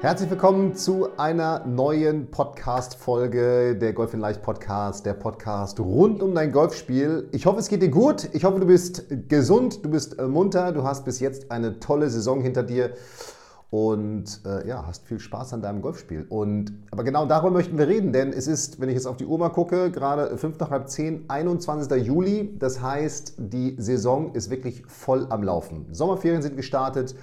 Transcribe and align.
Herzlich 0.00 0.30
willkommen 0.30 0.76
zu 0.76 1.08
einer 1.16 1.66
neuen 1.66 2.30
Podcast-Folge 2.30 3.76
der 3.76 3.92
Golf 3.92 4.14
in 4.14 4.20
Leicht 4.20 4.42
Podcast, 4.42 5.04
der 5.04 5.14
Podcast 5.14 5.80
rund 5.80 6.22
um 6.22 6.36
dein 6.36 6.52
Golfspiel. 6.52 7.28
Ich 7.32 7.46
hoffe, 7.46 7.58
es 7.58 7.68
geht 7.68 7.82
dir 7.82 7.88
gut. 7.88 8.28
Ich 8.32 8.44
hoffe, 8.44 8.60
du 8.60 8.66
bist 8.66 9.06
gesund, 9.28 9.84
du 9.84 9.90
bist 9.90 10.16
äh, 10.20 10.28
munter, 10.28 10.70
du 10.70 10.84
hast 10.84 11.04
bis 11.04 11.18
jetzt 11.18 11.50
eine 11.50 11.80
tolle 11.80 12.10
Saison 12.10 12.40
hinter 12.40 12.62
dir 12.62 12.94
und 13.70 14.40
äh, 14.46 14.68
ja, 14.68 14.86
hast 14.86 15.04
viel 15.04 15.18
Spaß 15.18 15.52
an 15.54 15.62
deinem 15.62 15.82
Golfspiel. 15.82 16.26
Und, 16.28 16.72
aber 16.92 17.02
genau 17.02 17.26
darüber 17.26 17.50
möchten 17.50 17.76
wir 17.76 17.88
reden, 17.88 18.12
denn 18.12 18.32
es 18.32 18.46
ist, 18.46 18.80
wenn 18.80 18.88
ich 18.88 18.94
jetzt 18.94 19.06
auf 19.06 19.16
die 19.16 19.26
Uhr 19.26 19.36
mal 19.36 19.48
gucke, 19.48 19.90
gerade 19.90 20.38
5 20.38 20.60
nach 20.60 20.70
halb 20.70 20.88
10, 20.88 21.24
21. 21.28 22.06
Juli. 22.06 22.56
Das 22.56 22.80
heißt, 22.80 23.34
die 23.36 23.74
Saison 23.78 24.32
ist 24.32 24.48
wirklich 24.48 24.84
voll 24.86 25.26
am 25.28 25.42
Laufen. 25.42 25.86
Sommerferien 25.90 26.40
sind 26.40 26.56
gestartet. 26.56 27.16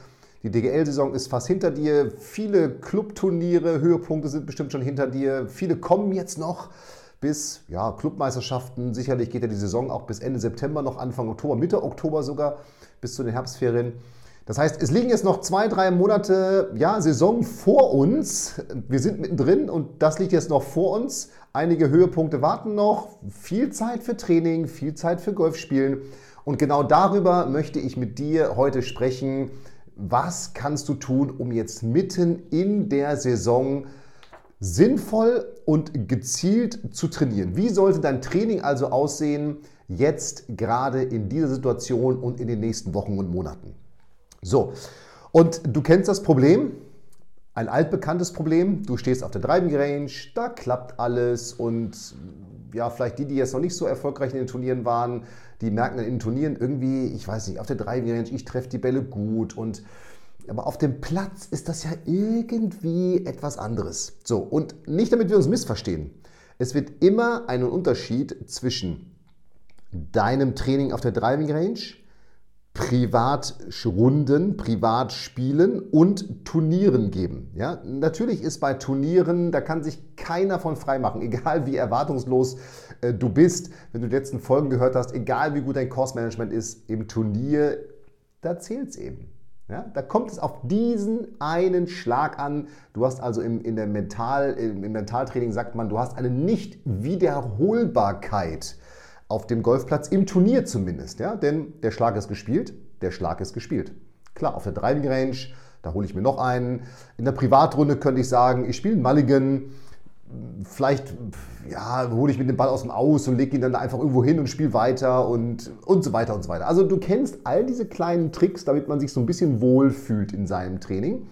Die 0.46 0.52
DGL-Saison 0.52 1.16
ist 1.16 1.28
fast 1.28 1.48
hinter 1.48 1.72
dir. 1.72 2.12
Viele 2.20 2.70
Clubturniere, 2.70 3.82
Höhepunkte 3.82 4.30
sind 4.30 4.46
bestimmt 4.46 4.72
schon 4.72 4.84
hinter 4.84 5.08
dir. 5.08 5.48
Viele 5.48 5.76
kommen 5.76 6.12
jetzt 6.12 6.38
noch 6.38 6.70
bis 7.20 7.62
ja, 7.68 7.92
Clubmeisterschaften. 7.94 8.94
Sicherlich 8.94 9.32
geht 9.32 9.42
ja 9.42 9.48
die 9.48 9.56
Saison 9.56 9.90
auch 9.90 10.04
bis 10.04 10.20
Ende 10.20 10.40
September 10.40 10.84
noch, 10.84 10.98
Anfang 10.98 11.30
Oktober, 11.30 11.56
Mitte 11.56 11.82
Oktober 11.82 12.22
sogar, 12.22 12.58
bis 13.02 13.16
zu 13.16 13.24
den 13.24 13.32
Herbstferien. 13.34 13.94
Das 14.46 14.60
heißt, 14.60 14.84
es 14.84 14.92
liegen 14.92 15.10
jetzt 15.10 15.24
noch 15.24 15.42
zwei, 15.42 15.68
drei 15.68 15.90
Monate 15.90 16.72
ja, 16.76 17.02
Saison 17.02 17.42
vor 17.42 17.96
uns. 17.96 18.62
Wir 18.88 19.00
sind 19.00 19.20
mittendrin 19.20 19.68
und 19.68 20.04
das 20.04 20.20
liegt 20.20 20.32
jetzt 20.32 20.52
noch 20.52 20.62
vor 20.62 20.92
uns. 20.92 21.32
Einige 21.54 21.90
Höhepunkte 21.90 22.44
warten 22.44 22.76
noch. 22.76 23.18
Viel 23.32 23.72
Zeit 23.72 24.04
für 24.04 24.16
Training, 24.16 24.68
viel 24.68 24.94
Zeit 24.94 25.22
für 25.22 25.34
Golfspielen. 25.34 26.04
Und 26.44 26.60
genau 26.60 26.84
darüber 26.84 27.48
möchte 27.48 27.80
ich 27.80 27.98
mit 27.98 28.20
dir 28.20 28.56
heute 28.56 28.84
sprechen 28.84 29.50
was 29.96 30.54
kannst 30.54 30.90
du 30.90 30.96
tun, 30.96 31.32
um 31.32 31.52
jetzt 31.52 31.84
mitten 31.84 32.44
in 32.52 32.90
der 32.90 33.18
Saison 33.18 33.88
sinnvoll 34.60 35.46
und 35.66 36.08
gezielt 36.08 36.96
zu 36.96 37.08
trainieren? 37.08 37.56
Wie 37.56 37.70
sollte 37.70 38.00
dein 38.00 38.22
Training 38.22 38.62
also 38.62 38.88
aussehen, 38.88 39.58
jetzt 39.88 40.46
gerade 40.50 41.04
in 41.04 41.30
dieser 41.30 41.48
Situation 41.48 42.18
und 42.18 42.40
in 42.40 42.48
den 42.48 42.60
nächsten 42.60 42.94
Wochen 42.94 43.18
und 43.18 43.30
Monaten? 43.30 43.74
So, 44.42 44.74
und 45.32 45.62
du 45.66 45.82
kennst 45.82 46.08
das 46.08 46.22
Problem, 46.24 46.74
ein 47.56 47.70
altbekanntes 47.70 48.34
Problem. 48.34 48.84
Du 48.84 48.98
stehst 48.98 49.24
auf 49.24 49.32
der 49.32 49.42
Driving 49.42 49.76
Range, 49.76 50.12
da 50.36 50.50
klappt 50.50 51.00
alles 51.00 51.54
und 51.54 52.16
ja, 52.74 52.90
vielleicht 52.90 53.18
die, 53.18 53.26
die 53.26 53.36
jetzt 53.36 53.54
noch 53.54 53.62
nicht 53.62 53.76
so 53.76 53.86
erfolgreich 53.86 54.34
in 54.34 54.40
den 54.40 54.48
Turnieren 54.48 54.84
waren, 54.84 55.24
die 55.62 55.72
merken 55.72 55.98
dann 55.98 56.06
in 56.06 56.16
den 56.16 56.20
Turnieren 56.20 56.58
irgendwie, 56.58 57.08
ich 57.08 57.26
weiß 57.26 57.48
nicht, 57.48 57.60
auf 57.60 57.66
der 57.66 57.78
Driving 57.78 58.12
Range, 58.12 58.30
ich 58.30 58.44
treffe 58.44 58.68
die 58.68 58.78
Bälle 58.78 59.02
gut 59.02 59.58
und 59.58 59.84
aber 60.48 60.68
auf 60.68 60.78
dem 60.78 61.02
Platz 61.02 61.48
ist 61.50 61.70
das 61.70 61.84
ja 61.86 61.92
irgendwie 62.06 63.26
etwas 63.26 63.58
anderes. 63.58 64.18
So, 64.24 64.38
und 64.38 64.88
nicht 64.88 65.12
damit 65.12 65.30
wir 65.30 65.38
uns 65.38 65.48
missverstehen. 65.48 66.12
Es 66.60 66.76
wird 66.76 67.04
immer 67.04 67.50
einen 67.50 67.68
Unterschied 67.68 68.48
zwischen 68.48 69.16
deinem 69.92 70.54
Training 70.54 70.92
auf 70.92 71.02
der 71.02 71.14
Driving 71.14 71.52
Range, 71.52 71.80
Privatrunden, 72.76 74.58
Privatspielen 74.58 75.80
und 75.80 76.46
Turnieren 76.46 77.10
geben. 77.10 77.50
Ja, 77.56 77.82
natürlich 77.86 78.44
ist 78.44 78.60
bei 78.60 78.74
Turnieren, 78.74 79.54
da 79.54 79.62
kann 79.62 79.82
sich 79.82 80.18
keiner 80.18 80.60
von 80.60 80.76
frei 80.76 81.00
machen, 81.00 81.22
egal 81.22 81.66
wie 81.66 81.78
erwartungslos 81.78 82.58
äh, 83.00 83.14
du 83.14 83.30
bist, 83.30 83.70
wenn 83.94 84.02
du 84.02 84.10
die 84.10 84.16
letzten 84.16 84.42
Folgen 84.42 84.70
gehört 84.70 84.96
hast, 84.96 85.16
egal 85.16 85.56
wie 85.56 85.62
gut 85.62 85.78
dein 85.78 85.88
Course-Management 85.90 86.52
ist, 86.52 86.90
im 86.90 87.08
Turnier, 87.08 87.78
da 88.42 88.60
zählt 88.60 88.90
es 88.90 88.98
eben. 88.98 89.30
Ja, 89.70 89.86
da 89.94 90.02
kommt 90.02 90.30
es 90.30 90.38
auf 90.38 90.60
diesen 90.64 91.40
einen 91.40 91.88
Schlag 91.88 92.38
an. 92.38 92.68
Du 92.94 93.06
hast 93.06 93.22
also 93.22 93.42
im, 93.42 93.62
in 93.62 93.78
der 93.78 93.88
Mental, 93.88 94.52
im 94.52 94.82
Mentaltraining 94.92 95.54
sagt 95.54 95.76
man, 95.76 95.88
du 95.90 95.98
hast 95.98 96.18
eine 96.18 96.30
Nicht-Wiederholbarkeit 96.30 98.76
auf 99.28 99.48
dem 99.48 99.64
Golfplatz, 99.64 100.08
im 100.08 100.26
Turnier 100.26 100.66
zumindest. 100.66 101.20
Ja? 101.20 101.36
Denn 101.36 101.74
der 101.82 101.92
Schlag 101.92 102.16
ist 102.16 102.28
gespielt, 102.28 102.74
der 103.02 103.12
Schlag 103.12 103.42
ist 103.42 103.54
gespielt. 103.54 103.94
Klar, 104.34 104.56
auf 104.56 104.64
der 104.64 104.74
Driving 104.74 105.08
Range, 105.08 105.38
da 105.82 105.94
hole 105.94 106.06
ich 106.06 106.14
mir 106.14 106.22
noch 106.22 106.38
einen. 106.38 106.84
In 107.18 107.26
der 107.26 107.32
Privatrunde 107.32 107.98
könnte 107.98 108.22
ich 108.22 108.30
sagen, 108.30 108.70
ich 108.70 108.76
spiele 108.76 108.96
einen 108.96 109.04
Mulligan 109.04 109.72
vielleicht 110.64 111.14
ja, 111.70 112.10
hole 112.12 112.32
ich 112.32 112.38
mir 112.38 112.46
den 112.46 112.58
Ball 112.58 112.68
aus 112.68 112.82
dem 112.82 112.92
Aus 112.92 113.28
und 113.28 113.38
lege 113.38 113.56
ihn 113.56 113.62
dann 113.62 113.76
einfach 113.76 113.98
irgendwo 113.98 114.24
hin 114.24 114.40
und 114.40 114.48
spiele 114.48 114.74
weiter 114.74 115.28
und, 115.28 115.72
und 115.86 116.04
so 116.04 116.14
weiter 116.14 116.36
und 116.36 116.44
so 116.44 116.50
weiter. 116.50 116.68
Also 116.68 116.84
du 116.84 116.98
kennst 116.98 117.40
all 117.44 117.66
diese 117.66 117.86
kleinen 117.86 118.32
Tricks, 118.32 118.66
damit 118.66 118.88
man 118.88 119.00
sich 119.00 119.12
so 119.12 119.20
ein 119.20 119.26
bisschen 119.26 119.62
wohlfühlt 119.62 120.32
in 120.32 120.48
seinem 120.48 120.80
Training. 120.80 121.28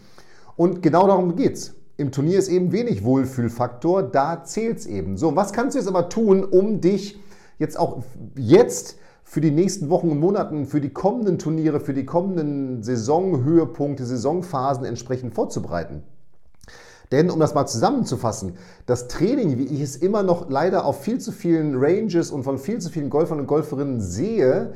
Und 0.56 0.82
genau 0.82 1.08
darum 1.08 1.36
geht 1.36 1.54
es. 1.54 1.76
Im 1.98 2.12
Turnier 2.12 2.40
ist 2.40 2.50
eben 2.50 2.72
wenig 2.72 3.04
Wohlfühlfaktor, 3.04 4.04
da 4.04 4.44
zählt 4.44 4.80
es 4.80 4.86
eben. 4.88 5.18
So, 5.18 5.36
was 5.36 5.54
kannst 5.54 5.76
du 5.76 5.80
jetzt 5.80 5.88
aber 5.88 6.10
tun, 6.10 6.44
um 6.44 6.82
dich 6.82 7.20
jetzt 7.60 7.78
auch 7.78 8.04
jetzt 8.36 8.98
für 9.24 9.42
die 9.42 9.52
nächsten 9.52 9.90
Wochen 9.90 10.10
und 10.10 10.20
Monaten, 10.20 10.66
für 10.66 10.82
die 10.82 10.92
kommenden 10.92 11.40
Turniere, 11.40 11.80
für 11.80 11.94
die 11.94 12.06
kommenden 12.06 12.84
Saisonhöhepunkte, 12.84 14.06
Saisonphasen 14.06 14.86
entsprechend 14.86 15.34
vorzubereiten? 15.34 16.04
Denn 17.12 17.30
um 17.30 17.40
das 17.40 17.54
mal 17.54 17.68
zusammenzufassen, 17.68 18.54
das 18.86 19.08
Training, 19.08 19.58
wie 19.58 19.66
ich 19.66 19.82
es 19.82 19.96
immer 19.96 20.24
noch 20.24 20.50
leider 20.50 20.86
auf 20.86 21.02
viel 21.04 21.20
zu 21.20 21.32
vielen 21.32 21.76
Ranges 21.76 22.32
und 22.32 22.44
von 22.44 22.58
viel 22.58 22.80
zu 22.80 22.90
vielen 22.90 23.10
Golfern 23.10 23.40
und 23.40 23.48
Golferinnen 23.48 24.02
sehe, 24.02 24.74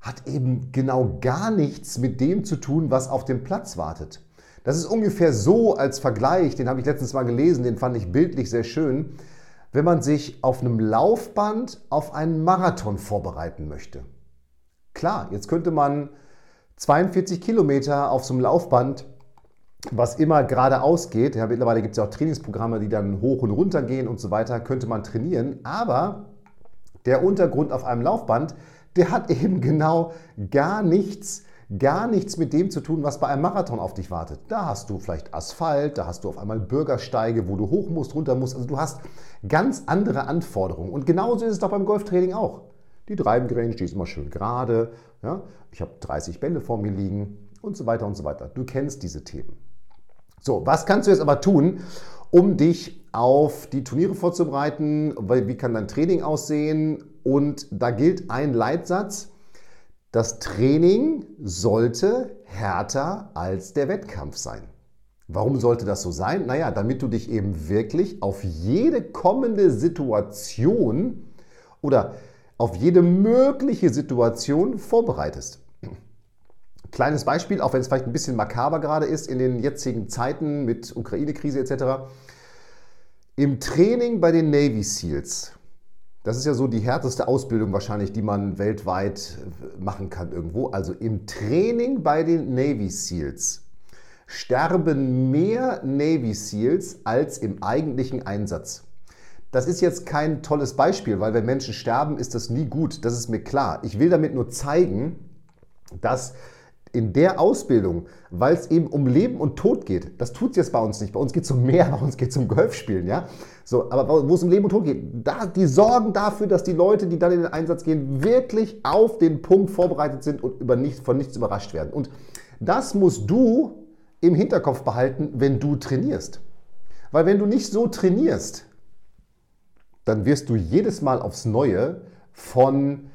hat 0.00 0.26
eben 0.26 0.70
genau 0.72 1.18
gar 1.20 1.50
nichts 1.50 1.98
mit 1.98 2.20
dem 2.20 2.44
zu 2.44 2.56
tun, 2.56 2.90
was 2.90 3.08
auf 3.08 3.24
dem 3.24 3.42
Platz 3.42 3.76
wartet. 3.76 4.22
Das 4.64 4.76
ist 4.76 4.86
ungefähr 4.86 5.32
so 5.32 5.76
als 5.76 5.98
Vergleich, 5.98 6.54
den 6.54 6.68
habe 6.68 6.80
ich 6.80 6.86
letztens 6.86 7.14
mal 7.14 7.22
gelesen, 7.22 7.64
den 7.64 7.78
fand 7.78 7.96
ich 7.96 8.12
bildlich 8.12 8.50
sehr 8.50 8.64
schön, 8.64 9.14
wenn 9.72 9.84
man 9.84 10.02
sich 10.02 10.42
auf 10.42 10.60
einem 10.60 10.80
Laufband 10.80 11.80
auf 11.90 12.14
einen 12.14 12.44
Marathon 12.44 12.98
vorbereiten 12.98 13.68
möchte. 13.68 14.04
Klar, 14.94 15.28
jetzt 15.30 15.48
könnte 15.48 15.70
man 15.70 16.10
42 16.76 17.40
Kilometer 17.40 18.10
auf 18.10 18.24
so 18.24 18.34
einem 18.34 18.42
Laufband 18.42 19.06
was 19.92 20.16
immer 20.16 20.42
geradeaus 20.42 21.10
geht, 21.10 21.36
ja, 21.36 21.46
mittlerweile 21.46 21.82
gibt 21.82 21.92
es 21.92 21.98
ja 21.98 22.04
auch 22.04 22.10
Trainingsprogramme, 22.10 22.80
die 22.80 22.88
dann 22.88 23.20
hoch 23.20 23.42
und 23.42 23.50
runter 23.50 23.82
gehen 23.82 24.08
und 24.08 24.18
so 24.18 24.30
weiter, 24.30 24.60
könnte 24.60 24.86
man 24.86 25.04
trainieren. 25.04 25.60
Aber 25.62 26.26
der 27.06 27.22
Untergrund 27.22 27.72
auf 27.72 27.84
einem 27.84 28.02
Laufband, 28.02 28.54
der 28.96 29.10
hat 29.10 29.30
eben 29.42 29.60
genau 29.60 30.12
gar 30.50 30.82
nichts, 30.82 31.44
gar 31.76 32.06
nichts 32.06 32.38
mit 32.38 32.52
dem 32.52 32.70
zu 32.70 32.80
tun, 32.80 33.02
was 33.02 33.20
bei 33.20 33.26
einem 33.26 33.42
Marathon 33.42 33.78
auf 33.78 33.92
dich 33.92 34.10
wartet. 34.10 34.40
Da 34.48 34.66
hast 34.66 34.88
du 34.88 34.98
vielleicht 34.98 35.34
Asphalt, 35.34 35.98
da 35.98 36.06
hast 36.06 36.24
du 36.24 36.28
auf 36.30 36.38
einmal 36.38 36.58
Bürgersteige, 36.58 37.48
wo 37.48 37.56
du 37.56 37.68
hoch 37.68 37.90
musst, 37.90 38.14
runter 38.14 38.34
musst. 38.34 38.54
Also 38.54 38.66
du 38.66 38.78
hast 38.78 39.00
ganz 39.46 39.82
andere 39.86 40.26
Anforderungen. 40.26 40.92
Und 40.92 41.04
genauso 41.04 41.44
ist 41.44 41.52
es 41.52 41.58
doch 41.58 41.70
beim 41.70 41.84
Golftraining 41.84 42.32
auch. 42.32 42.62
Die 43.08 43.16
Driving 43.16 43.54
Range, 43.56 43.74
die 43.74 43.84
ist 43.84 43.94
immer 43.94 44.06
schön 44.06 44.30
gerade. 44.30 44.92
Ja? 45.22 45.42
Ich 45.70 45.80
habe 45.80 45.92
30 46.00 46.40
Bälle 46.40 46.60
vor 46.60 46.78
mir 46.78 46.92
liegen 46.92 47.48
und 47.60 47.76
so 47.76 47.84
weiter 47.84 48.06
und 48.06 48.16
so 48.16 48.24
weiter. 48.24 48.50
Du 48.54 48.64
kennst 48.64 49.02
diese 49.02 49.24
Themen. 49.24 49.56
So, 50.40 50.64
was 50.64 50.86
kannst 50.86 51.06
du 51.06 51.10
jetzt 51.10 51.20
aber 51.20 51.40
tun, 51.40 51.80
um 52.30 52.56
dich 52.56 53.04
auf 53.12 53.66
die 53.66 53.84
Turniere 53.84 54.14
vorzubereiten? 54.14 55.14
Wie 55.18 55.56
kann 55.56 55.74
dein 55.74 55.88
Training 55.88 56.22
aussehen? 56.22 57.04
Und 57.24 57.66
da 57.70 57.90
gilt 57.90 58.30
ein 58.30 58.54
Leitsatz. 58.54 59.32
Das 60.10 60.38
Training 60.38 61.26
sollte 61.42 62.38
härter 62.44 63.30
als 63.34 63.74
der 63.74 63.88
Wettkampf 63.88 64.36
sein. 64.36 64.62
Warum 65.26 65.60
sollte 65.60 65.84
das 65.84 66.00
so 66.00 66.10
sein? 66.10 66.46
Naja, 66.46 66.70
damit 66.70 67.02
du 67.02 67.08
dich 67.08 67.30
eben 67.30 67.68
wirklich 67.68 68.22
auf 68.22 68.42
jede 68.42 69.02
kommende 69.02 69.70
Situation 69.70 71.28
oder 71.82 72.14
auf 72.56 72.74
jede 72.76 73.02
mögliche 73.02 73.90
Situation 73.90 74.78
vorbereitest. 74.78 75.60
Kleines 76.90 77.26
Beispiel, 77.26 77.60
auch 77.60 77.74
wenn 77.74 77.82
es 77.82 77.88
vielleicht 77.88 78.06
ein 78.06 78.12
bisschen 78.12 78.34
makaber 78.34 78.80
gerade 78.80 79.04
ist 79.04 79.28
in 79.28 79.38
den 79.38 79.60
jetzigen 79.60 80.08
Zeiten 80.08 80.64
mit 80.64 80.96
Ukraine-Krise 80.96 81.60
etc. 81.60 82.10
Im 83.36 83.60
Training 83.60 84.22
bei 84.22 84.32
den 84.32 84.48
Navy 84.48 84.82
SEALs 84.82 85.52
Das 86.24 86.36
ist 86.36 86.44
ja 86.44 86.54
so 86.54 86.66
die 86.66 86.80
härteste 86.80 87.28
Ausbildung 87.28 87.72
wahrscheinlich, 87.72 88.12
die 88.12 88.22
man 88.22 88.58
weltweit 88.58 89.38
machen 89.78 90.10
kann 90.10 90.32
irgendwo. 90.32 90.68
Also 90.68 90.92
im 90.92 91.26
Training 91.26 92.02
bei 92.02 92.22
den 92.22 92.54
Navy 92.54 92.90
SEALs 92.90 93.62
sterben 94.26 95.30
mehr 95.30 95.82
Navy 95.84 96.34
SEALs 96.34 96.98
als 97.04 97.38
im 97.38 97.62
eigentlichen 97.62 98.26
Einsatz. 98.26 98.84
Das 99.50 99.66
ist 99.66 99.80
jetzt 99.80 100.04
kein 100.04 100.42
tolles 100.42 100.74
Beispiel, 100.74 101.20
weil 101.20 101.32
wenn 101.32 101.46
Menschen 101.46 101.72
sterben, 101.72 102.18
ist 102.18 102.34
das 102.34 102.50
nie 102.50 102.66
gut. 102.66 103.04
Das 103.06 103.14
ist 103.14 103.30
mir 103.30 103.42
klar. 103.42 103.80
Ich 103.82 103.98
will 103.98 104.10
damit 104.10 104.34
nur 104.34 104.50
zeigen, 104.50 105.16
dass 106.02 106.34
in 106.92 107.12
der 107.12 107.40
Ausbildung, 107.40 108.06
weil 108.30 108.54
es 108.54 108.70
eben 108.70 108.86
um 108.86 109.06
Leben 109.06 109.40
und 109.40 109.56
Tod 109.56 109.86
geht, 109.86 110.20
das 110.20 110.32
tut 110.32 110.50
es 110.50 110.56
jetzt 110.56 110.72
bei 110.72 110.80
uns 110.80 111.00
nicht. 111.00 111.12
Bei 111.12 111.20
uns 111.20 111.32
geht 111.32 111.44
es 111.44 111.50
um 111.50 111.64
mehr, 111.64 111.86
bei 111.90 111.98
uns 111.98 112.16
geht 112.16 112.30
es 112.30 112.36
um 112.36 112.48
Golfspielen, 112.48 113.06
ja. 113.06 113.28
So, 113.64 113.90
aber 113.90 114.28
wo 114.28 114.34
es 114.34 114.42
um 114.42 114.50
Leben 114.50 114.64
und 114.64 114.70
Tod 114.70 114.84
geht, 114.84 115.26
da, 115.26 115.46
die 115.46 115.66
sorgen 115.66 116.12
dafür, 116.12 116.46
dass 116.46 116.64
die 116.64 116.72
Leute, 116.72 117.06
die 117.06 117.18
dann 117.18 117.32
in 117.32 117.42
den 117.42 117.52
Einsatz 117.52 117.84
gehen, 117.84 118.22
wirklich 118.22 118.80
auf 118.84 119.18
den 119.18 119.42
Punkt 119.42 119.70
vorbereitet 119.70 120.22
sind 120.22 120.42
und 120.42 120.60
über 120.60 120.76
nicht, 120.76 121.04
von 121.04 121.16
nichts 121.16 121.36
überrascht 121.36 121.74
werden. 121.74 121.92
Und 121.92 122.10
das 122.60 122.94
musst 122.94 123.28
du 123.30 123.86
im 124.20 124.34
Hinterkopf 124.34 124.82
behalten, 124.82 125.30
wenn 125.34 125.60
du 125.60 125.76
trainierst. 125.76 126.40
Weil 127.12 127.26
wenn 127.26 127.38
du 127.38 127.46
nicht 127.46 127.70
so 127.70 127.86
trainierst, 127.86 128.64
dann 130.04 130.24
wirst 130.24 130.48
du 130.48 130.56
jedes 130.56 131.02
Mal 131.02 131.20
aufs 131.20 131.44
Neue 131.44 132.00
von 132.32 133.10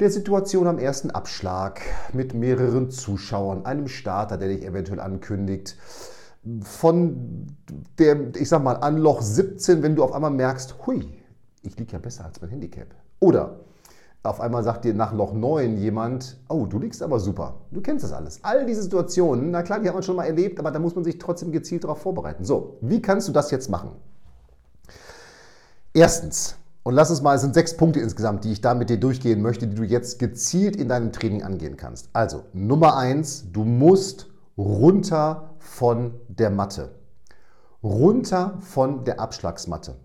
der 0.00 0.10
Situation 0.10 0.66
am 0.66 0.78
ersten 0.78 1.10
Abschlag 1.10 1.80
mit 2.12 2.34
mehreren 2.34 2.90
Zuschauern, 2.90 3.64
einem 3.64 3.88
Starter, 3.88 4.36
der 4.36 4.48
dich 4.48 4.64
eventuell 4.64 5.00
ankündigt, 5.00 5.76
von 6.62 7.46
der, 7.98 8.34
ich 8.34 8.48
sag 8.48 8.62
mal, 8.62 8.74
an 8.74 8.96
Loch 8.96 9.22
17, 9.22 9.82
wenn 9.82 9.94
du 9.94 10.02
auf 10.02 10.12
einmal 10.12 10.30
merkst, 10.30 10.74
hui, 10.86 11.08
ich 11.62 11.78
liege 11.78 11.92
ja 11.92 11.98
besser 11.98 12.24
als 12.24 12.40
mein 12.40 12.50
Handicap. 12.50 12.88
Oder 13.20 13.60
auf 14.24 14.40
einmal 14.40 14.62
sagt 14.62 14.84
dir 14.84 14.94
nach 14.94 15.12
Loch 15.12 15.32
9 15.32 15.76
jemand, 15.76 16.38
oh, 16.48 16.66
du 16.66 16.78
liegst 16.78 17.02
aber 17.02 17.20
super. 17.20 17.60
Du 17.70 17.80
kennst 17.80 18.04
das 18.04 18.12
alles. 18.12 18.40
All 18.42 18.66
diese 18.66 18.82
Situationen, 18.82 19.50
na 19.50 19.62
klar, 19.62 19.80
die 19.80 19.88
hat 19.88 19.94
man 19.94 20.02
schon 20.02 20.16
mal 20.16 20.24
erlebt, 20.24 20.58
aber 20.58 20.70
da 20.70 20.78
muss 20.78 20.94
man 20.94 21.04
sich 21.04 21.18
trotzdem 21.18 21.52
gezielt 21.52 21.84
darauf 21.84 21.98
vorbereiten. 22.02 22.44
So, 22.44 22.78
wie 22.80 23.02
kannst 23.02 23.28
du 23.28 23.32
das 23.32 23.50
jetzt 23.50 23.68
machen? 23.68 23.92
Erstens, 25.92 26.56
und 26.82 26.94
lass 26.94 27.10
uns 27.10 27.22
mal, 27.22 27.36
es 27.36 27.42
sind 27.42 27.54
sechs 27.54 27.76
Punkte 27.76 28.00
insgesamt, 28.00 28.44
die 28.44 28.52
ich 28.52 28.60
da 28.60 28.74
mit 28.74 28.90
dir 28.90 28.98
durchgehen 28.98 29.40
möchte, 29.40 29.66
die 29.66 29.76
du 29.76 29.84
jetzt 29.84 30.18
gezielt 30.18 30.76
in 30.76 30.88
deinem 30.88 31.12
Training 31.12 31.42
angehen 31.42 31.76
kannst. 31.76 32.10
Also, 32.12 32.44
Nummer 32.52 32.96
eins, 32.96 33.50
du 33.52 33.64
musst 33.64 34.30
runter 34.58 35.54
von 35.58 36.14
der 36.28 36.50
Matte. 36.50 36.90
Runter 37.82 38.58
von 38.60 39.04
der 39.04 39.20
Abschlagsmatte. 39.20 39.96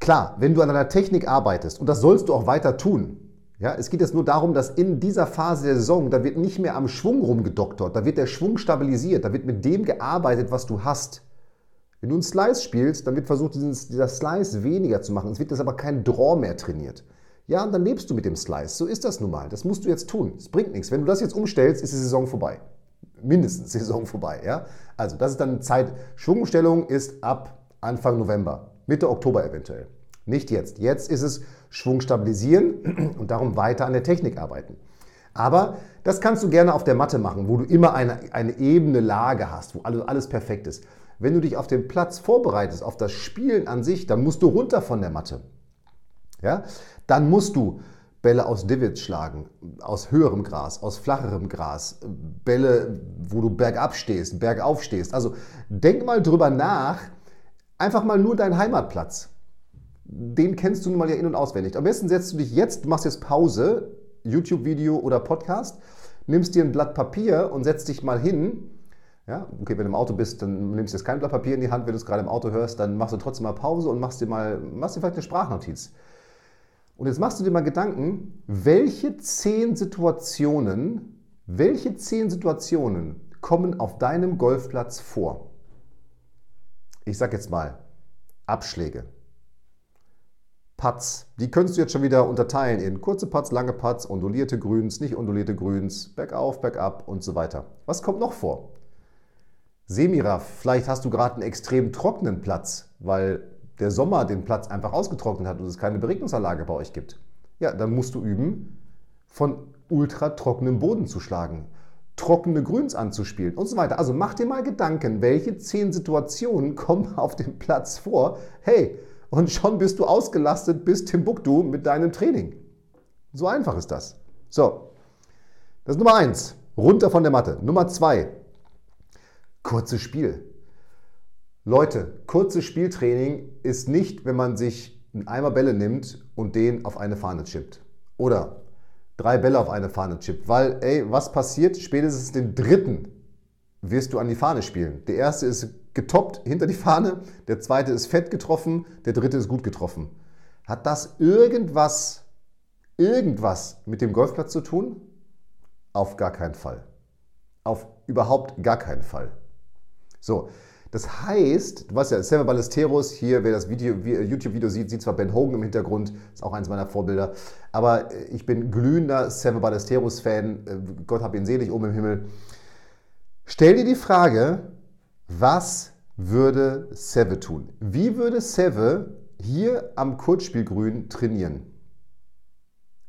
Klar, 0.00 0.36
wenn 0.38 0.54
du 0.54 0.62
an 0.62 0.68
deiner 0.68 0.88
Technik 0.88 1.26
arbeitest, 1.26 1.80
und 1.80 1.88
das 1.88 2.00
sollst 2.00 2.28
du 2.28 2.34
auch 2.34 2.46
weiter 2.46 2.76
tun, 2.76 3.18
ja, 3.58 3.74
es 3.74 3.88
geht 3.88 4.02
jetzt 4.02 4.12
nur 4.12 4.24
darum, 4.24 4.52
dass 4.52 4.68
in 4.70 5.00
dieser 5.00 5.26
Phase 5.26 5.66
der 5.66 5.76
Saison, 5.76 6.10
da 6.10 6.22
wird 6.22 6.36
nicht 6.36 6.58
mehr 6.58 6.76
am 6.76 6.88
Schwung 6.88 7.22
rumgedoktert, 7.22 7.96
da 7.96 8.04
wird 8.04 8.18
der 8.18 8.26
Schwung 8.26 8.58
stabilisiert, 8.58 9.24
da 9.24 9.32
wird 9.32 9.46
mit 9.46 9.64
dem 9.64 9.84
gearbeitet, 9.84 10.50
was 10.50 10.66
du 10.66 10.84
hast. 10.84 11.22
Wenn 12.00 12.10
du 12.10 12.16
einen 12.16 12.22
Slice 12.22 12.62
spielst, 12.62 13.06
dann 13.06 13.16
wird 13.16 13.26
versucht, 13.26 13.54
diesen, 13.54 13.72
dieser 13.72 14.08
Slice 14.08 14.62
weniger 14.62 15.02
zu 15.02 15.12
machen. 15.12 15.32
Es 15.32 15.38
wird 15.38 15.50
jetzt 15.50 15.60
aber 15.60 15.76
kein 15.76 16.04
Draw 16.04 16.36
mehr 16.36 16.56
trainiert. 16.56 17.04
Ja, 17.46 17.64
und 17.64 17.72
dann 17.72 17.84
lebst 17.84 18.10
du 18.10 18.14
mit 18.14 18.24
dem 18.24 18.36
Slice. 18.36 18.76
So 18.76 18.86
ist 18.86 19.04
das 19.04 19.20
nun 19.20 19.30
mal. 19.30 19.48
Das 19.48 19.64
musst 19.64 19.84
du 19.84 19.88
jetzt 19.88 20.10
tun. 20.10 20.34
Es 20.36 20.48
bringt 20.48 20.72
nichts. 20.72 20.90
Wenn 20.90 21.00
du 21.00 21.06
das 21.06 21.20
jetzt 21.20 21.34
umstellst, 21.34 21.82
ist 21.82 21.92
die 21.92 21.98
Saison 21.98 22.26
vorbei. 22.26 22.60
Mindestens 23.22 23.72
Saison 23.72 24.04
vorbei. 24.04 24.42
Ja? 24.44 24.66
Also, 24.96 25.16
das 25.16 25.32
ist 25.32 25.40
dann 25.40 25.62
Zeit. 25.62 25.92
Schwungstellung 26.16 26.86
ist 26.88 27.22
ab 27.22 27.58
Anfang 27.80 28.18
November, 28.18 28.72
Mitte 28.86 29.08
Oktober 29.08 29.44
eventuell. 29.44 29.86
Nicht 30.26 30.50
jetzt. 30.50 30.78
Jetzt 30.78 31.10
ist 31.10 31.22
es 31.22 31.42
Schwung 31.70 32.00
stabilisieren 32.00 33.14
und 33.18 33.30
darum 33.30 33.56
weiter 33.56 33.86
an 33.86 33.92
der 33.92 34.02
Technik 34.02 34.38
arbeiten. 34.38 34.76
Aber 35.34 35.76
das 36.02 36.20
kannst 36.20 36.42
du 36.42 36.48
gerne 36.50 36.74
auf 36.74 36.82
der 36.82 36.94
Matte 36.94 37.18
machen, 37.18 37.46
wo 37.48 37.58
du 37.58 37.64
immer 37.64 37.94
eine, 37.94 38.18
eine 38.32 38.58
ebene 38.58 39.00
Lage 39.00 39.50
hast, 39.50 39.74
wo 39.74 39.82
alles 39.82 40.28
perfekt 40.28 40.66
ist. 40.66 40.84
Wenn 41.18 41.34
du 41.34 41.40
dich 41.40 41.56
auf 41.56 41.66
dem 41.66 41.88
Platz 41.88 42.18
vorbereitest, 42.18 42.82
auf 42.82 42.96
das 42.96 43.12
Spielen 43.12 43.68
an 43.68 43.82
sich, 43.84 44.06
dann 44.06 44.22
musst 44.22 44.42
du 44.42 44.48
runter 44.48 44.82
von 44.82 45.00
der 45.00 45.10
Matte. 45.10 45.40
Ja? 46.42 46.64
Dann 47.06 47.30
musst 47.30 47.56
du 47.56 47.80
Bälle 48.22 48.46
aus 48.46 48.66
Divots 48.66 49.00
schlagen, 49.00 49.48
aus 49.80 50.10
höherem 50.10 50.42
Gras, 50.42 50.82
aus 50.82 50.98
flacherem 50.98 51.48
Gras, 51.48 52.00
Bälle, 52.44 53.00
wo 53.18 53.40
du 53.40 53.50
bergab 53.50 53.94
stehst, 53.94 54.40
bergauf 54.40 54.82
stehst. 54.82 55.14
Also 55.14 55.34
denk 55.68 56.04
mal 56.04 56.20
drüber 56.20 56.50
nach, 56.50 56.98
einfach 57.78 58.04
mal 58.04 58.18
nur 58.18 58.36
deinen 58.36 58.58
Heimatplatz. 58.58 59.28
Den 60.04 60.56
kennst 60.56 60.84
du 60.84 60.90
nun 60.90 60.98
mal 60.98 61.08
ja 61.08 61.16
in- 61.16 61.26
und 61.26 61.34
auswendig. 61.34 61.76
Am 61.76 61.84
besten 61.84 62.08
setzt 62.08 62.32
du 62.32 62.38
dich 62.38 62.52
jetzt, 62.52 62.86
machst 62.86 63.04
jetzt 63.04 63.20
Pause, 63.20 63.96
YouTube-Video 64.24 64.96
oder 64.96 65.20
Podcast, 65.20 65.78
nimmst 66.26 66.54
dir 66.54 66.64
ein 66.64 66.72
Blatt 66.72 66.94
Papier 66.94 67.50
und 67.52 67.64
setzt 67.64 67.88
dich 67.88 68.02
mal 68.02 68.18
hin 68.18 68.70
ja, 69.26 69.48
okay, 69.60 69.76
wenn 69.76 69.84
du 69.84 69.90
im 69.90 69.94
Auto 69.94 70.14
bist, 70.14 70.42
dann 70.42 70.70
nimmst 70.72 70.94
du 70.94 70.98
jetzt 70.98 71.04
kein 71.04 71.18
Blatt 71.18 71.32
Papier 71.32 71.54
in 71.54 71.60
die 71.60 71.70
Hand, 71.70 71.86
wenn 71.86 71.92
du 71.92 71.96
es 71.96 72.06
gerade 72.06 72.22
im 72.22 72.28
Auto 72.28 72.50
hörst, 72.50 72.78
dann 72.78 72.96
machst 72.96 73.12
du 73.12 73.16
trotzdem 73.16 73.44
mal 73.44 73.54
Pause 73.54 73.88
und 73.88 73.98
machst 73.98 74.20
dir 74.20 74.26
mal, 74.26 74.58
machst 74.58 74.96
dir 74.96 75.00
vielleicht 75.00 75.16
eine 75.16 75.22
Sprachnotiz. 75.22 75.92
Und 76.96 77.08
jetzt 77.08 77.18
machst 77.18 77.40
du 77.40 77.44
dir 77.44 77.50
mal 77.50 77.60
Gedanken, 77.62 78.42
welche 78.46 79.16
zehn 79.16 79.74
Situationen, 79.76 81.22
welche 81.46 81.96
zehn 81.96 82.30
Situationen 82.30 83.20
kommen 83.40 83.80
auf 83.80 83.98
deinem 83.98 84.38
Golfplatz 84.38 85.00
vor? 85.00 85.50
Ich 87.04 87.18
sag 87.18 87.32
jetzt 87.32 87.50
mal 87.50 87.78
Abschläge, 88.46 89.04
Putts. 90.76 91.26
Die 91.40 91.50
könntest 91.50 91.76
du 91.76 91.82
jetzt 91.82 91.92
schon 91.92 92.02
wieder 92.02 92.28
unterteilen 92.28 92.80
in 92.80 93.00
kurze 93.00 93.26
Putts, 93.26 93.50
lange 93.50 93.72
Putts, 93.72 94.08
ondulierte 94.08 94.58
Grüns, 94.58 95.00
nicht 95.00 95.16
ondulierte 95.16 95.56
Grüns, 95.56 96.14
bergauf, 96.14 96.60
bergab 96.60 97.08
und 97.08 97.24
so 97.24 97.34
weiter. 97.34 97.64
Was 97.86 98.02
kommt 98.02 98.20
noch 98.20 98.32
vor? 98.32 98.70
Semiraff, 99.86 100.44
vielleicht 100.60 100.88
hast 100.88 101.04
du 101.04 101.10
gerade 101.10 101.34
einen 101.34 101.42
extrem 101.42 101.92
trockenen 101.92 102.40
Platz, 102.40 102.88
weil 102.98 103.42
der 103.78 103.92
Sommer 103.92 104.24
den 104.24 104.44
Platz 104.44 104.68
einfach 104.68 104.92
ausgetrocknet 104.92 105.46
hat 105.46 105.60
und 105.60 105.66
es 105.66 105.78
keine 105.78 105.98
Beregnungsanlage 105.98 106.64
bei 106.64 106.74
euch 106.74 106.92
gibt. 106.92 107.20
Ja, 107.60 107.72
dann 107.72 107.94
musst 107.94 108.14
du 108.16 108.22
üben, 108.22 108.78
von 109.28 109.58
ultra 109.88 110.30
trockenem 110.30 110.80
Boden 110.80 111.06
zu 111.06 111.20
schlagen, 111.20 111.66
trockene 112.16 112.62
Grüns 112.64 112.96
anzuspielen 112.96 113.54
und 113.54 113.66
so 113.66 113.76
weiter. 113.76 113.98
Also 113.98 114.12
mach 114.12 114.34
dir 114.34 114.46
mal 114.46 114.62
Gedanken, 114.62 115.22
welche 115.22 115.56
zehn 115.58 115.92
Situationen 115.92 116.74
kommen 116.76 117.16
auf 117.16 117.36
dem 117.36 117.58
Platz 117.58 117.98
vor. 117.98 118.38
Hey, 118.62 118.98
und 119.30 119.50
schon 119.50 119.78
bist 119.78 119.98
du 119.98 120.04
ausgelastet 120.04 120.84
bis 120.84 121.04
Timbuktu 121.04 121.62
mit 121.62 121.86
deinem 121.86 122.10
Training. 122.10 122.56
So 123.32 123.46
einfach 123.46 123.76
ist 123.76 123.90
das. 123.90 124.16
So, 124.48 124.90
das 125.84 125.94
ist 125.94 125.98
Nummer 125.98 126.16
eins. 126.16 126.56
Runter 126.76 127.10
von 127.10 127.22
der 127.22 127.32
Matte. 127.32 127.58
Nummer 127.62 127.86
zwei, 127.86 128.30
Kurzes 129.66 130.00
Spiel. 130.00 130.44
Leute, 131.64 132.22
kurzes 132.28 132.64
Spieltraining 132.64 133.48
ist 133.64 133.88
nicht, 133.88 134.24
wenn 134.24 134.36
man 134.36 134.56
sich 134.56 135.04
einen 135.12 135.26
Eimer 135.26 135.50
Bälle 135.50 135.74
nimmt 135.74 136.24
und 136.36 136.54
den 136.54 136.84
auf 136.84 136.96
eine 136.98 137.16
Fahne 137.16 137.42
chippt. 137.42 137.80
Oder 138.16 138.62
drei 139.16 139.38
Bälle 139.38 139.58
auf 139.58 139.68
eine 139.68 139.90
Fahne 139.90 140.20
chippt. 140.20 140.46
Weil, 140.46 140.78
ey, 140.84 141.10
was 141.10 141.32
passiert? 141.32 141.76
Spätestens 141.78 142.30
den 142.30 142.54
dritten 142.54 143.08
wirst 143.82 144.12
du 144.12 144.20
an 144.20 144.28
die 144.28 144.36
Fahne 144.36 144.62
spielen. 144.62 145.04
Der 145.06 145.16
erste 145.16 145.46
ist 145.46 145.74
getoppt 145.94 146.46
hinter 146.46 146.68
die 146.68 146.74
Fahne, 146.74 147.22
der 147.48 147.58
zweite 147.58 147.90
ist 147.90 148.06
fett 148.06 148.30
getroffen, 148.30 148.86
der 149.04 149.14
dritte 149.14 149.36
ist 149.36 149.48
gut 149.48 149.64
getroffen. 149.64 150.10
Hat 150.64 150.86
das 150.86 151.16
irgendwas, 151.18 152.24
irgendwas 152.98 153.82
mit 153.84 154.00
dem 154.00 154.12
Golfplatz 154.12 154.52
zu 154.52 154.60
tun? 154.60 155.00
Auf 155.92 156.16
gar 156.16 156.30
keinen 156.30 156.54
Fall. 156.54 156.86
Auf 157.64 157.88
überhaupt 158.06 158.62
gar 158.62 158.78
keinen 158.78 159.02
Fall. 159.02 159.32
So, 160.26 160.48
das 160.90 161.22
heißt, 161.22 161.88
du 161.88 161.94
weißt 161.94 162.10
ja, 162.10 162.20
Sever 162.20 162.44
Ballesteros, 162.44 163.12
hier, 163.12 163.44
wer 163.44 163.52
das 163.52 163.68
YouTube-Video 163.68 164.68
sieht, 164.68 164.90
sieht 164.90 165.00
zwar 165.00 165.14
Ben 165.14 165.32
Hogan 165.32 165.54
im 165.54 165.62
Hintergrund, 165.62 166.12
ist 166.34 166.42
auch 166.42 166.52
eines 166.52 166.68
meiner 166.68 166.88
Vorbilder, 166.88 167.32
aber 167.70 168.12
äh, 168.12 168.24
ich 168.24 168.44
bin 168.44 168.72
glühender 168.72 169.30
Sever 169.30 169.60
Ballesteros-Fan, 169.60 170.66
äh, 170.66 171.02
Gott 171.06 171.22
hab 171.22 171.36
ihn 171.36 171.46
selig 171.46 171.70
oben 171.70 171.86
im 171.86 171.92
Himmel. 171.92 172.26
Stell 173.44 173.76
dir 173.76 173.84
die 173.84 173.94
Frage, 173.94 174.72
was 175.28 175.92
würde 176.16 176.88
Seve 176.90 177.38
tun? 177.38 177.68
Wie 177.78 178.16
würde 178.16 178.40
Seve 178.40 179.18
hier 179.40 179.92
am 179.94 180.16
Kurzspielgrün 180.16 181.08
trainieren? 181.08 181.75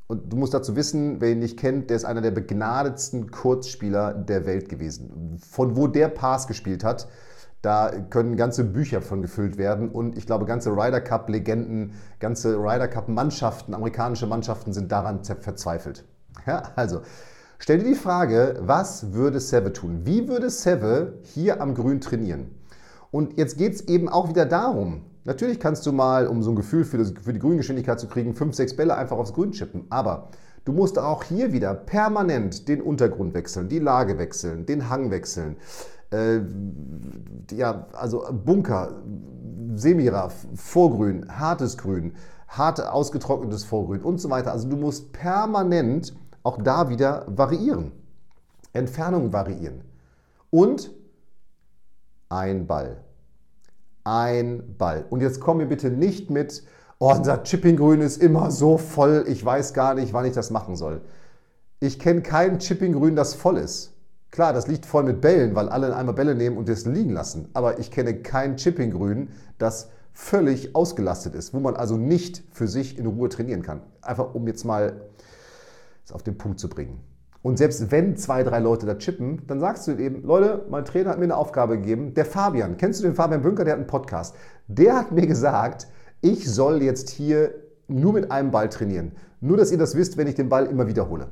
Und 0.07 0.31
du 0.31 0.37
musst 0.37 0.53
dazu 0.53 0.75
wissen, 0.75 1.19
wer 1.19 1.31
ihn 1.31 1.39
nicht 1.39 1.59
kennt, 1.59 1.89
der 1.89 1.97
ist 1.97 2.05
einer 2.05 2.21
der 2.21 2.31
begnadetsten 2.31 3.29
Kurzspieler 3.29 4.13
der 4.13 4.45
Welt 4.45 4.69
gewesen. 4.69 5.37
Von 5.49 5.75
wo 5.75 5.87
der 5.87 6.07
Pass 6.07 6.47
gespielt 6.47 6.83
hat, 6.83 7.07
da 7.61 7.91
können 8.09 8.37
ganze 8.37 8.63
Bücher 8.63 9.01
von 9.01 9.21
gefüllt 9.21 9.57
werden 9.57 9.89
und 9.89 10.17
ich 10.17 10.25
glaube, 10.25 10.45
ganze 10.45 10.69
Ryder 10.71 11.01
Cup-Legenden, 11.01 11.93
ganze 12.19 12.55
Ryder 12.55 12.87
Cup-Mannschaften, 12.87 13.73
amerikanische 13.73 14.27
Mannschaften 14.27 14.71
sind 14.71 14.91
daran 14.91 15.23
verzweifelt. 15.23 16.05
Ja, 16.45 16.71
also, 16.75 17.01
stell 17.57 17.79
dir 17.79 17.89
die 17.89 17.95
Frage, 17.95 18.59
was 18.61 19.11
würde 19.13 19.41
Seve 19.41 19.73
tun? 19.73 20.01
Wie 20.05 20.29
würde 20.29 20.49
Seve 20.49 21.19
hier 21.23 21.59
am 21.61 21.73
Grün 21.73 21.99
trainieren? 21.99 22.51
Und 23.11 23.37
jetzt 23.37 23.57
geht 23.57 23.73
es 23.73 23.81
eben 23.81 24.07
auch 24.07 24.29
wieder 24.29 24.45
darum, 24.45 25.01
Natürlich 25.27 25.59
kannst 25.59 25.85
du 25.85 25.91
mal, 25.91 26.25
um 26.25 26.41
so 26.41 26.51
ein 26.51 26.55
Gefühl 26.55 26.85
für, 26.85 26.97
das, 26.97 27.11
für 27.21 27.33
die 27.33 27.39
Grüngeschwindigkeit 27.39 27.99
zu 27.99 28.07
kriegen, 28.07 28.33
fünf, 28.33 28.55
sechs 28.55 28.73
Bälle 28.73 28.95
einfach 28.95 29.17
aufs 29.17 29.33
Grün 29.33 29.51
chippen. 29.51 29.85
Aber 29.89 30.29
du 30.63 30.71
musst 30.71 30.97
auch 30.97 31.21
hier 31.21 31.51
wieder 31.51 31.73
permanent 31.73 32.69
den 32.69 32.81
Untergrund 32.81 33.33
wechseln, 33.33 33.67
die 33.67 33.79
Lage 33.79 34.17
wechseln, 34.19 34.65
den 34.65 34.89
Hang 34.89 35.11
wechseln. 35.11 35.57
Äh, 36.11 36.39
ja, 37.51 37.87
also 37.91 38.23
Bunker, 38.31 39.03
Semiraff, 39.75 40.47
Vorgrün, 40.55 41.25
hartes 41.27 41.77
Grün, 41.77 42.13
hart 42.47 42.79
ausgetrocknetes 42.79 43.65
Vorgrün 43.65 44.03
und 44.03 44.21
so 44.21 44.29
weiter. 44.29 44.53
Also 44.53 44.69
du 44.69 44.77
musst 44.77 45.11
permanent 45.11 46.15
auch 46.43 46.61
da 46.61 46.87
wieder 46.87 47.25
variieren. 47.27 47.91
Entfernung 48.71 49.33
variieren. 49.33 49.81
Und 50.51 50.89
ein 52.29 52.65
Ball. 52.65 53.03
Ein 54.07 54.77
Ball. 54.77 55.05
Und 55.09 55.21
jetzt 55.21 55.41
komm 55.41 55.57
mir 55.57 55.65
bitte 55.65 55.89
nicht 55.89 56.29
mit, 56.29 56.63
oh, 56.97 57.13
unser 57.13 57.43
Chippinggrün 57.43 57.99
ist 57.99 58.23
immer 58.23 58.51
so 58.51 58.77
voll, 58.77 59.25
ich 59.27 59.43
weiß 59.43 59.73
gar 59.73 59.95
nicht, 59.95 60.13
wann 60.13 60.23
ich 60.23 60.31
das 60.31 60.49
machen 60.49 60.77
soll. 60.77 61.01
Ich 61.81 61.99
kenne 61.99 62.21
kein 62.21 62.59
Chippinggrün, 62.59 63.17
das 63.17 63.33
voll 63.33 63.57
ist. 63.57 63.91
Klar, 64.31 64.53
das 64.53 64.67
liegt 64.67 64.85
voll 64.85 65.03
mit 65.03 65.19
Bällen, 65.19 65.55
weil 65.55 65.67
alle 65.67 65.93
einmal 65.93 66.15
Bälle 66.15 66.35
nehmen 66.35 66.55
und 66.55 66.69
das 66.69 66.85
liegen 66.85 67.09
lassen. 67.09 67.49
Aber 67.53 67.79
ich 67.79 67.91
kenne 67.91 68.13
kein 68.21 68.55
Chippinggrün, 68.55 69.27
das 69.57 69.89
völlig 70.13 70.73
ausgelastet 70.73 71.35
ist, 71.35 71.53
wo 71.53 71.59
man 71.59 71.75
also 71.75 71.97
nicht 71.97 72.43
für 72.53 72.69
sich 72.69 72.97
in 72.97 73.07
Ruhe 73.07 73.27
trainieren 73.27 73.61
kann. 73.61 73.81
Einfach 74.01 74.33
um 74.33 74.47
jetzt 74.47 74.63
mal 74.63 75.01
auf 76.13 76.23
den 76.23 76.37
Punkt 76.37 76.61
zu 76.61 76.69
bringen. 76.69 77.01
Und 77.47 77.57
selbst 77.57 77.91
wenn 77.91 78.17
zwei, 78.17 78.43
drei 78.43 78.59
Leute 78.59 78.85
da 78.85 78.95
chippen, 78.95 79.41
dann 79.47 79.61
sagst 79.61 79.87
du 79.87 79.93
eben, 79.93 80.21
Leute, 80.23 80.65
mein 80.69 80.83
Trainer 80.83 81.11
hat 81.11 81.17
mir 81.17 81.23
eine 81.23 81.37
Aufgabe 81.37 81.77
gegeben. 81.77 82.13
Der 82.13 82.25
Fabian, 82.25 82.75
kennst 82.75 82.99
du 82.99 83.05
den 83.05 83.15
Fabian 83.15 83.41
Bünker? 83.41 83.63
Der 83.63 83.71
hat 83.71 83.79
einen 83.79 83.87
Podcast. 83.87 84.35
Der 84.67 84.97
hat 84.97 85.13
mir 85.13 85.25
gesagt, 85.25 85.87
ich 86.19 86.53
soll 86.53 86.83
jetzt 86.83 87.09
hier 87.09 87.53
nur 87.87 88.11
mit 88.11 88.33
einem 88.33 88.51
Ball 88.51 88.67
trainieren. 88.67 89.13
Nur, 89.39 89.55
dass 89.55 89.71
ihr 89.71 89.77
das 89.77 89.95
wisst, 89.95 90.17
wenn 90.17 90.27
ich 90.27 90.35
den 90.35 90.49
Ball 90.49 90.65
immer 90.65 90.87
wiederhole. 90.89 91.27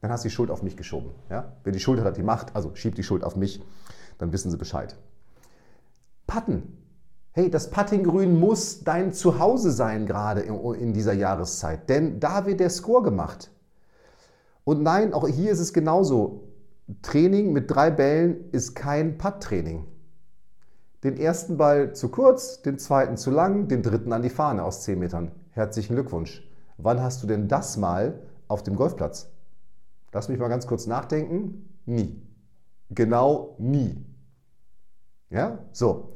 Dann 0.00 0.10
hast 0.10 0.24
du 0.24 0.30
die 0.30 0.34
Schuld 0.34 0.50
auf 0.50 0.62
mich 0.62 0.74
geschoben. 0.74 1.10
Ja? 1.28 1.52
Wer 1.64 1.72
die 1.74 1.80
Schuld 1.80 2.00
hat, 2.00 2.06
hat 2.06 2.16
die 2.16 2.22
Macht, 2.22 2.56
also 2.56 2.74
schiebt 2.74 2.96
die 2.96 3.02
Schuld 3.02 3.22
auf 3.22 3.36
mich, 3.36 3.62
dann 4.16 4.32
wissen 4.32 4.50
sie 4.50 4.56
Bescheid. 4.56 4.96
Patten. 6.26 6.78
Hey, 7.32 7.50
das 7.50 7.68
Puttinggrün 7.68 8.40
muss 8.40 8.84
dein 8.84 9.12
Zuhause 9.12 9.70
sein, 9.70 10.06
gerade 10.06 10.40
in 10.40 10.94
dieser 10.94 11.12
Jahreszeit. 11.12 11.90
Denn 11.90 12.20
da 12.20 12.46
wird 12.46 12.58
der 12.58 12.70
Score 12.70 13.02
gemacht. 13.02 13.50
Und 14.68 14.82
nein, 14.82 15.14
auch 15.14 15.26
hier 15.26 15.50
ist 15.50 15.60
es 15.60 15.72
genauso. 15.72 16.44
Training 17.00 17.54
mit 17.54 17.70
drei 17.70 17.90
Bällen 17.90 18.50
ist 18.50 18.74
kein 18.74 19.16
Putt-Training. 19.16 19.86
Den 21.02 21.16
ersten 21.16 21.56
Ball 21.56 21.94
zu 21.94 22.10
kurz, 22.10 22.60
den 22.60 22.78
zweiten 22.78 23.16
zu 23.16 23.30
lang, 23.30 23.68
den 23.68 23.82
dritten 23.82 24.12
an 24.12 24.20
die 24.20 24.28
Fahne 24.28 24.62
aus 24.62 24.82
10 24.82 24.98
Metern. 24.98 25.30
Herzlichen 25.52 25.94
Glückwunsch. 25.94 26.46
Wann 26.76 27.02
hast 27.02 27.22
du 27.22 27.26
denn 27.26 27.48
das 27.48 27.78
mal 27.78 28.20
auf 28.46 28.62
dem 28.62 28.76
Golfplatz? 28.76 29.30
Lass 30.12 30.28
mich 30.28 30.38
mal 30.38 30.48
ganz 30.48 30.66
kurz 30.66 30.86
nachdenken. 30.86 31.74
Nie. 31.86 32.20
Genau 32.90 33.56
nie. 33.58 34.04
Ja, 35.30 35.60
so. 35.72 36.12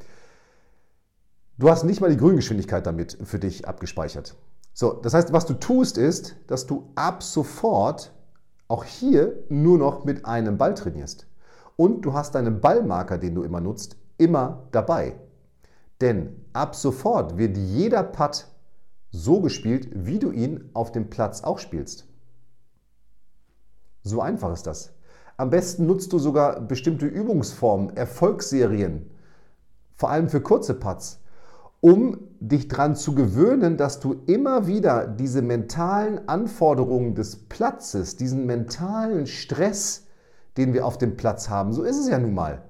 Du 1.57 1.71
hast 1.71 1.85
nicht 1.85 2.03
mal 2.03 2.11
die 2.11 2.19
Grüngeschwindigkeit 2.19 2.85
damit 2.85 3.17
für 3.25 3.39
dich 3.39 3.67
abgespeichert. 3.67 4.37
So, 4.75 4.93
das 4.93 5.15
heißt, 5.15 5.33
was 5.33 5.47
du 5.47 5.55
tust, 5.55 5.97
ist, 5.97 6.37
dass 6.49 6.67
du 6.67 6.91
ab 6.97 7.23
sofort 7.23 8.13
auch 8.73 8.85
hier 8.85 9.45
nur 9.51 9.77
noch 9.77 10.07
mit 10.07 10.25
einem 10.25 10.57
Ball 10.57 10.73
trainierst. 10.73 11.27
Und 11.77 12.07
du 12.07 12.15
hast 12.15 12.35
deinen 12.35 12.63
Ballmarker, 12.63 13.19
den 13.19 13.35
du 13.35 13.43
immer 13.43 13.61
nutzt, 13.61 13.99
immer 14.17 14.67
dabei. 14.73 15.17
Denn 16.01 16.47
ab 16.55 16.75
sofort 16.75 17.37
wird 17.37 17.59
jeder 17.59 18.03
Putt 18.03 18.47
so 19.11 19.43
gespielt, 19.43 19.91
wie 19.93 20.19
du 20.19 20.31
ihn 20.31 20.71
auf 20.73 20.91
dem 20.91 21.11
Platz 21.11 21.45
auch 21.45 21.59
spielst. 21.59 22.09
So 24.03 24.23
einfach 24.23 24.55
ist 24.55 24.67
das. 24.67 24.95
Am 25.37 25.51
besten 25.51 25.85
nutzt 25.85 26.11
du 26.15 26.19
sogar 26.19 26.59
bestimmte 26.59 27.05
Übungsformen, 27.05 27.95
Erfolgsserien, 27.95 29.11
vor 29.97 30.09
allem 30.09 30.31
für 30.31 30.41
kurze 30.41 30.73
Putts, 30.73 31.22
um 31.83 32.17
dich 32.39 32.69
daran 32.69 32.95
zu 32.95 33.15
gewöhnen, 33.15 33.77
dass 33.77 33.99
du 33.99 34.23
immer 34.27 34.69
wieder 34.69 35.07
diese 35.07 35.43
mentalen 35.43 36.29
Anforderungen 36.29 37.17
des 37.17 37.37
Platzes, 37.49 38.17
diesen 38.17 38.47
mentalen 38.47 39.27
Stress, 39.27 40.07
den 40.57 40.73
wir 40.75 40.87
auf 40.87 40.97
dem 40.97 41.17
Platz 41.17 41.51
haben, 41.51 41.73
so 41.73 41.83
ist 41.83 41.99
es 41.99 42.09
ja 42.09 42.19
nun 42.19 42.35
mal, 42.35 42.63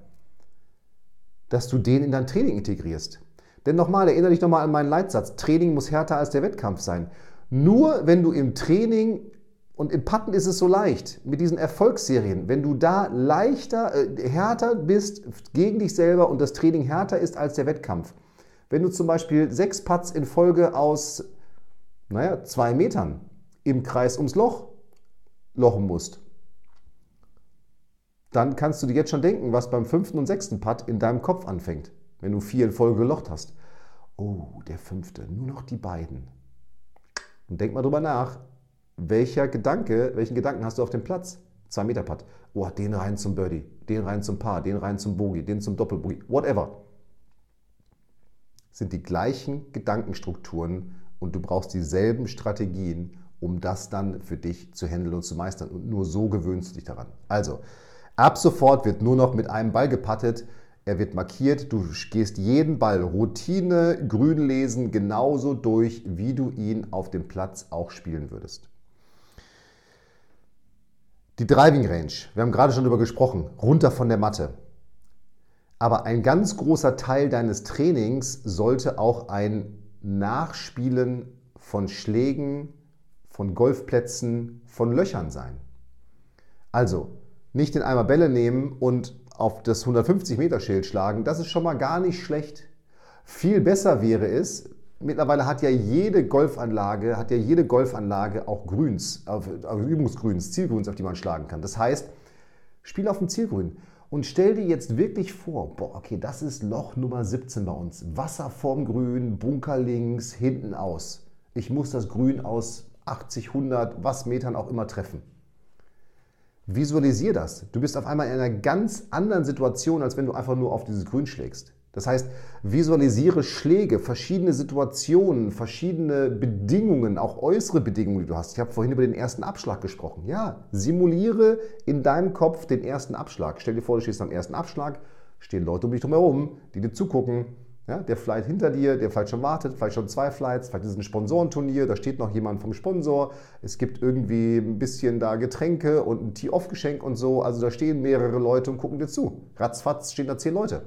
dass 1.49 1.67
du 1.67 1.77
den 1.77 2.03
in 2.03 2.11
dein 2.11 2.25
Training 2.25 2.57
integrierst. 2.57 3.19
Denn 3.67 3.75
nochmal, 3.75 4.07
erinnere 4.07 4.31
dich 4.31 4.41
nochmal 4.41 4.63
an 4.63 4.71
meinen 4.71 4.89
Leitsatz, 4.89 5.35
Training 5.35 5.75
muss 5.75 5.91
härter 5.91 6.17
als 6.17 6.31
der 6.31 6.41
Wettkampf 6.41 6.81
sein. 6.81 7.11
Nur 7.51 8.07
wenn 8.07 8.23
du 8.23 8.31
im 8.31 8.55
Training 8.55 9.21
und 9.75 9.91
im 9.91 10.05
Patten 10.05 10.33
ist 10.33 10.47
es 10.47 10.57
so 10.57 10.67
leicht 10.67 11.23
mit 11.23 11.39
diesen 11.39 11.59
Erfolgsserien. 11.59 12.47
Wenn 12.47 12.63
du 12.63 12.73
da 12.73 13.07
leichter, 13.07 13.93
äh, 13.93 14.27
härter 14.27 14.73
bist 14.73 15.23
gegen 15.53 15.77
dich 15.77 15.93
selber 15.93 16.29
und 16.29 16.41
das 16.41 16.53
Training 16.53 16.81
härter 16.81 17.19
ist 17.19 17.37
als 17.37 17.53
der 17.53 17.67
Wettkampf, 17.67 18.15
wenn 18.73 18.81
du 18.81 18.89
zum 18.89 19.05
Beispiel 19.05 19.51
sechs 19.51 19.83
Putts 19.83 20.09
in 20.09 20.25
Folge 20.25 20.73
aus, 20.73 21.23
naja, 22.09 22.43
zwei 22.43 22.73
Metern 22.73 23.21
im 23.63 23.83
Kreis 23.83 24.17
ums 24.17 24.33
Loch 24.33 24.69
lochen 25.53 25.85
musst, 25.85 26.23
dann 28.31 28.55
kannst 28.55 28.81
du 28.81 28.87
dir 28.87 28.95
jetzt 28.95 29.11
schon 29.11 29.21
denken, 29.21 29.53
was 29.53 29.69
beim 29.69 29.85
fünften 29.85 30.17
und 30.17 30.25
sechsten 30.25 30.59
Putt 30.59 30.85
in 30.87 30.97
deinem 30.97 31.21
Kopf 31.21 31.45
anfängt, 31.45 31.91
wenn 32.19 32.31
du 32.31 32.39
vier 32.39 32.65
in 32.65 32.71
Folge 32.71 33.01
gelocht 33.01 33.29
hast. 33.29 33.53
Oh, 34.15 34.63
der 34.67 34.79
fünfte, 34.79 35.31
nur 35.31 35.45
noch 35.45 35.61
die 35.61 35.77
beiden. 35.77 36.27
Und 37.47 37.61
denk 37.61 37.75
mal 37.75 37.83
drüber 37.83 37.99
nach, 37.99 38.39
welcher 38.97 39.47
Gedanke, 39.47 40.13
welchen 40.15 40.33
Gedanken 40.33 40.65
hast 40.65 40.79
du 40.79 40.81
auf 40.81 40.89
dem 40.89 41.03
Platz? 41.03 41.37
Zwei 41.69 41.83
Meter 41.83 42.01
Putt. 42.01 42.25
Oh, 42.55 42.67
den 42.69 42.95
rein 42.95 43.17
zum 43.17 43.35
Birdie, 43.35 43.69
den 43.87 44.01
rein 44.01 44.23
zum 44.23 44.39
Paar, 44.39 44.63
den 44.63 44.77
rein 44.77 44.97
zum 44.97 45.15
Bogey, 45.15 45.45
den 45.45 45.61
zum 45.61 45.75
Doppelbogey, 45.75 46.23
whatever 46.27 46.82
sind 48.73 48.91
die 48.91 49.01
gleichen 49.01 49.71
Gedankenstrukturen 49.71 50.95
und 51.19 51.35
du 51.35 51.39
brauchst 51.39 51.73
dieselben 51.73 52.27
Strategien, 52.27 53.11
um 53.39 53.61
das 53.61 53.89
dann 53.89 54.21
für 54.21 54.35
dich 54.35 54.73
zu 54.73 54.87
handeln 54.87 55.13
und 55.13 55.23
zu 55.23 55.35
meistern. 55.35 55.69
Und 55.69 55.87
nur 55.89 56.03
so 56.03 56.27
gewöhnst 56.27 56.71
du 56.71 56.75
dich 56.75 56.83
daran. 56.83 57.07
Also, 57.29 57.59
ab 58.15 58.37
sofort 58.37 58.85
wird 58.85 59.01
nur 59.01 59.15
noch 59.15 59.35
mit 59.35 59.49
einem 59.49 59.71
Ball 59.71 59.87
gepattet. 59.87 60.45
Er 60.85 60.99
wird 60.99 61.13
markiert. 61.13 61.71
Du 61.71 61.85
gehst 62.11 62.37
jeden 62.37 62.79
Ball 62.79 63.01
Routine, 63.01 64.05
Grün 64.07 64.47
lesen 64.47 64.91
genauso 64.91 65.53
durch, 65.53 66.03
wie 66.05 66.33
du 66.33 66.49
ihn 66.49 66.87
auf 66.91 67.09
dem 67.09 67.27
Platz 67.27 67.67
auch 67.69 67.91
spielen 67.91 68.31
würdest. 68.31 68.69
Die 71.39 71.47
Driving 71.47 71.87
Range, 71.87 72.11
wir 72.33 72.43
haben 72.43 72.51
gerade 72.51 72.73
schon 72.73 72.83
darüber 72.83 72.99
gesprochen, 72.99 73.49
runter 73.61 73.91
von 73.91 74.09
der 74.09 74.17
Matte. 74.17 74.53
Aber 75.79 76.05
ein 76.05 76.23
ganz 76.23 76.57
großer 76.57 76.95
Teil 76.95 77.29
deines 77.29 77.63
Trainings 77.63 78.41
sollte 78.43 78.99
auch 78.99 79.29
ein 79.29 79.77
Nachspielen 80.01 81.27
von 81.57 81.87
Schlägen, 81.87 82.69
von 83.29 83.55
Golfplätzen, 83.55 84.61
von 84.65 84.91
Löchern 84.91 85.31
sein. 85.31 85.57
Also 86.71 87.09
nicht 87.53 87.75
den 87.75 87.81
Eimer 87.81 88.03
Bälle 88.03 88.29
nehmen 88.29 88.75
und 88.79 89.15
auf 89.35 89.63
das 89.63 89.81
150 89.81 90.37
Meter 90.37 90.59
Schild 90.59 90.85
schlagen, 90.85 91.23
das 91.23 91.39
ist 91.39 91.47
schon 91.47 91.63
mal 91.63 91.77
gar 91.77 91.99
nicht 91.99 92.23
schlecht. 92.23 92.63
Viel 93.23 93.61
besser 93.61 94.01
wäre 94.01 94.27
es, 94.27 94.69
mittlerweile 94.99 95.45
hat 95.45 95.61
ja 95.61 95.69
jede 95.69 96.27
Golfanlage, 96.27 97.17
hat 97.17 97.31
ja 97.31 97.37
jede 97.37 97.65
Golfanlage 97.65 98.47
auch 98.47 98.65
Grüns, 98.65 99.25
Übungsgrüns, 99.87 100.51
Zielgrüns, 100.51 100.87
auf 100.87 100.95
die 100.95 101.03
man 101.03 101.15
schlagen 101.15 101.47
kann. 101.47 101.61
Das 101.61 101.77
heißt, 101.77 102.09
spiel 102.81 103.07
auf 103.07 103.19
dem 103.19 103.29
Zielgrün. 103.29 103.77
Und 104.13 104.27
stell 104.27 104.53
dir 104.53 104.63
jetzt 104.63 104.95
wirklich 104.95 105.33
vor, 105.33 105.75
boah, 105.75 105.95
okay, 105.95 106.19
das 106.19 106.43
ist 106.43 106.61
Loch 106.61 106.95
Nummer 106.95 107.25
17 107.25 107.65
bei 107.65 107.71
uns. 107.71 108.05
Wasser 108.15 108.51
vorm 108.51 108.85
Grün, 108.85 109.39
Bunker 109.39 109.79
links, 109.79 110.33
hinten 110.33 110.75
aus. 110.75 111.25
Ich 111.55 111.71
muss 111.71 111.89
das 111.89 112.09
Grün 112.09 112.39
aus 112.39 112.85
80, 113.05 113.47
100, 113.47 114.03
was 114.03 114.27
Metern 114.27 114.55
auch 114.55 114.69
immer 114.69 114.85
treffen. 114.85 115.23
Visualisier 116.67 117.33
das. 117.33 117.65
Du 117.71 117.81
bist 117.81 117.97
auf 117.97 118.05
einmal 118.05 118.27
in 118.27 118.33
einer 118.33 118.51
ganz 118.51 119.07
anderen 119.09 119.45
Situation, 119.45 120.03
als 120.03 120.15
wenn 120.15 120.27
du 120.27 120.33
einfach 120.33 120.55
nur 120.55 120.73
auf 120.73 120.83
dieses 120.83 121.05
Grün 121.05 121.25
schlägst. 121.25 121.73
Das 121.93 122.07
heißt, 122.07 122.27
visualisiere 122.63 123.43
Schläge, 123.43 123.99
verschiedene 123.99 124.51
Situationen, 124.51 125.51
verschiedene 125.51 126.31
Bedingungen, 126.31 127.19
auch 127.19 127.41
äußere 127.41 127.81
Bedingungen, 127.81 128.21
die 128.21 128.25
du 128.25 128.35
hast. 128.35 128.53
Ich 128.53 128.59
habe 128.59 128.71
vorhin 128.71 128.91
über 128.91 129.03
den 129.03 129.13
ersten 129.13 129.43
Abschlag 129.43 129.79
gesprochen. 129.79 130.25
Ja, 130.25 130.65
simuliere 130.71 131.59
in 131.85 132.01
deinem 132.01 132.33
Kopf 132.33 132.65
den 132.65 132.83
ersten 132.83 133.13
Abschlag. 133.13 133.61
Stell 133.61 133.75
dir 133.75 133.83
vor, 133.83 133.97
du 133.97 134.01
stehst 134.01 134.21
am 134.21 134.31
ersten 134.31 134.55
Abschlag, 134.55 134.99
stehen 135.37 135.65
Leute 135.65 135.85
um 135.85 135.93
dich 135.93 136.03
herum, 136.03 136.57
die 136.73 136.81
dir 136.81 136.91
zugucken. 136.91 137.45
Ja, 137.85 137.99
der 137.99 138.15
Flight 138.15 138.45
hinter 138.45 138.69
dir, 138.69 138.97
der 138.97 139.11
vielleicht 139.11 139.29
schon 139.29 139.43
wartet, 139.43 139.73
vielleicht 139.73 139.95
schon 139.95 140.07
zwei 140.07 140.31
Flights, 140.31 140.69
vielleicht 140.69 140.85
ist 140.85 140.91
es 140.91 140.97
ein 140.97 141.03
Sponsorenturnier, 141.03 141.85
da 141.85 141.97
steht 141.97 142.17
noch 142.17 142.33
jemand 142.33 142.61
vom 142.61 142.71
Sponsor. 142.73 143.33
Es 143.61 143.77
gibt 143.77 144.01
irgendwie 144.01 144.57
ein 144.57 144.79
bisschen 144.79 145.19
da 145.19 145.35
Getränke 145.35 146.01
und 146.01 146.23
ein 146.23 146.33
Tee-Off-Geschenk 146.33 147.03
und 147.03 147.17
so. 147.17 147.41
Also 147.41 147.61
da 147.61 147.69
stehen 147.69 148.01
mehrere 148.01 148.39
Leute 148.39 148.71
und 148.71 148.77
gucken 148.77 148.99
dir 148.99 149.07
zu. 149.07 149.41
Ratzfatz 149.57 150.13
stehen 150.13 150.27
da 150.27 150.37
zehn 150.37 150.53
Leute. 150.53 150.83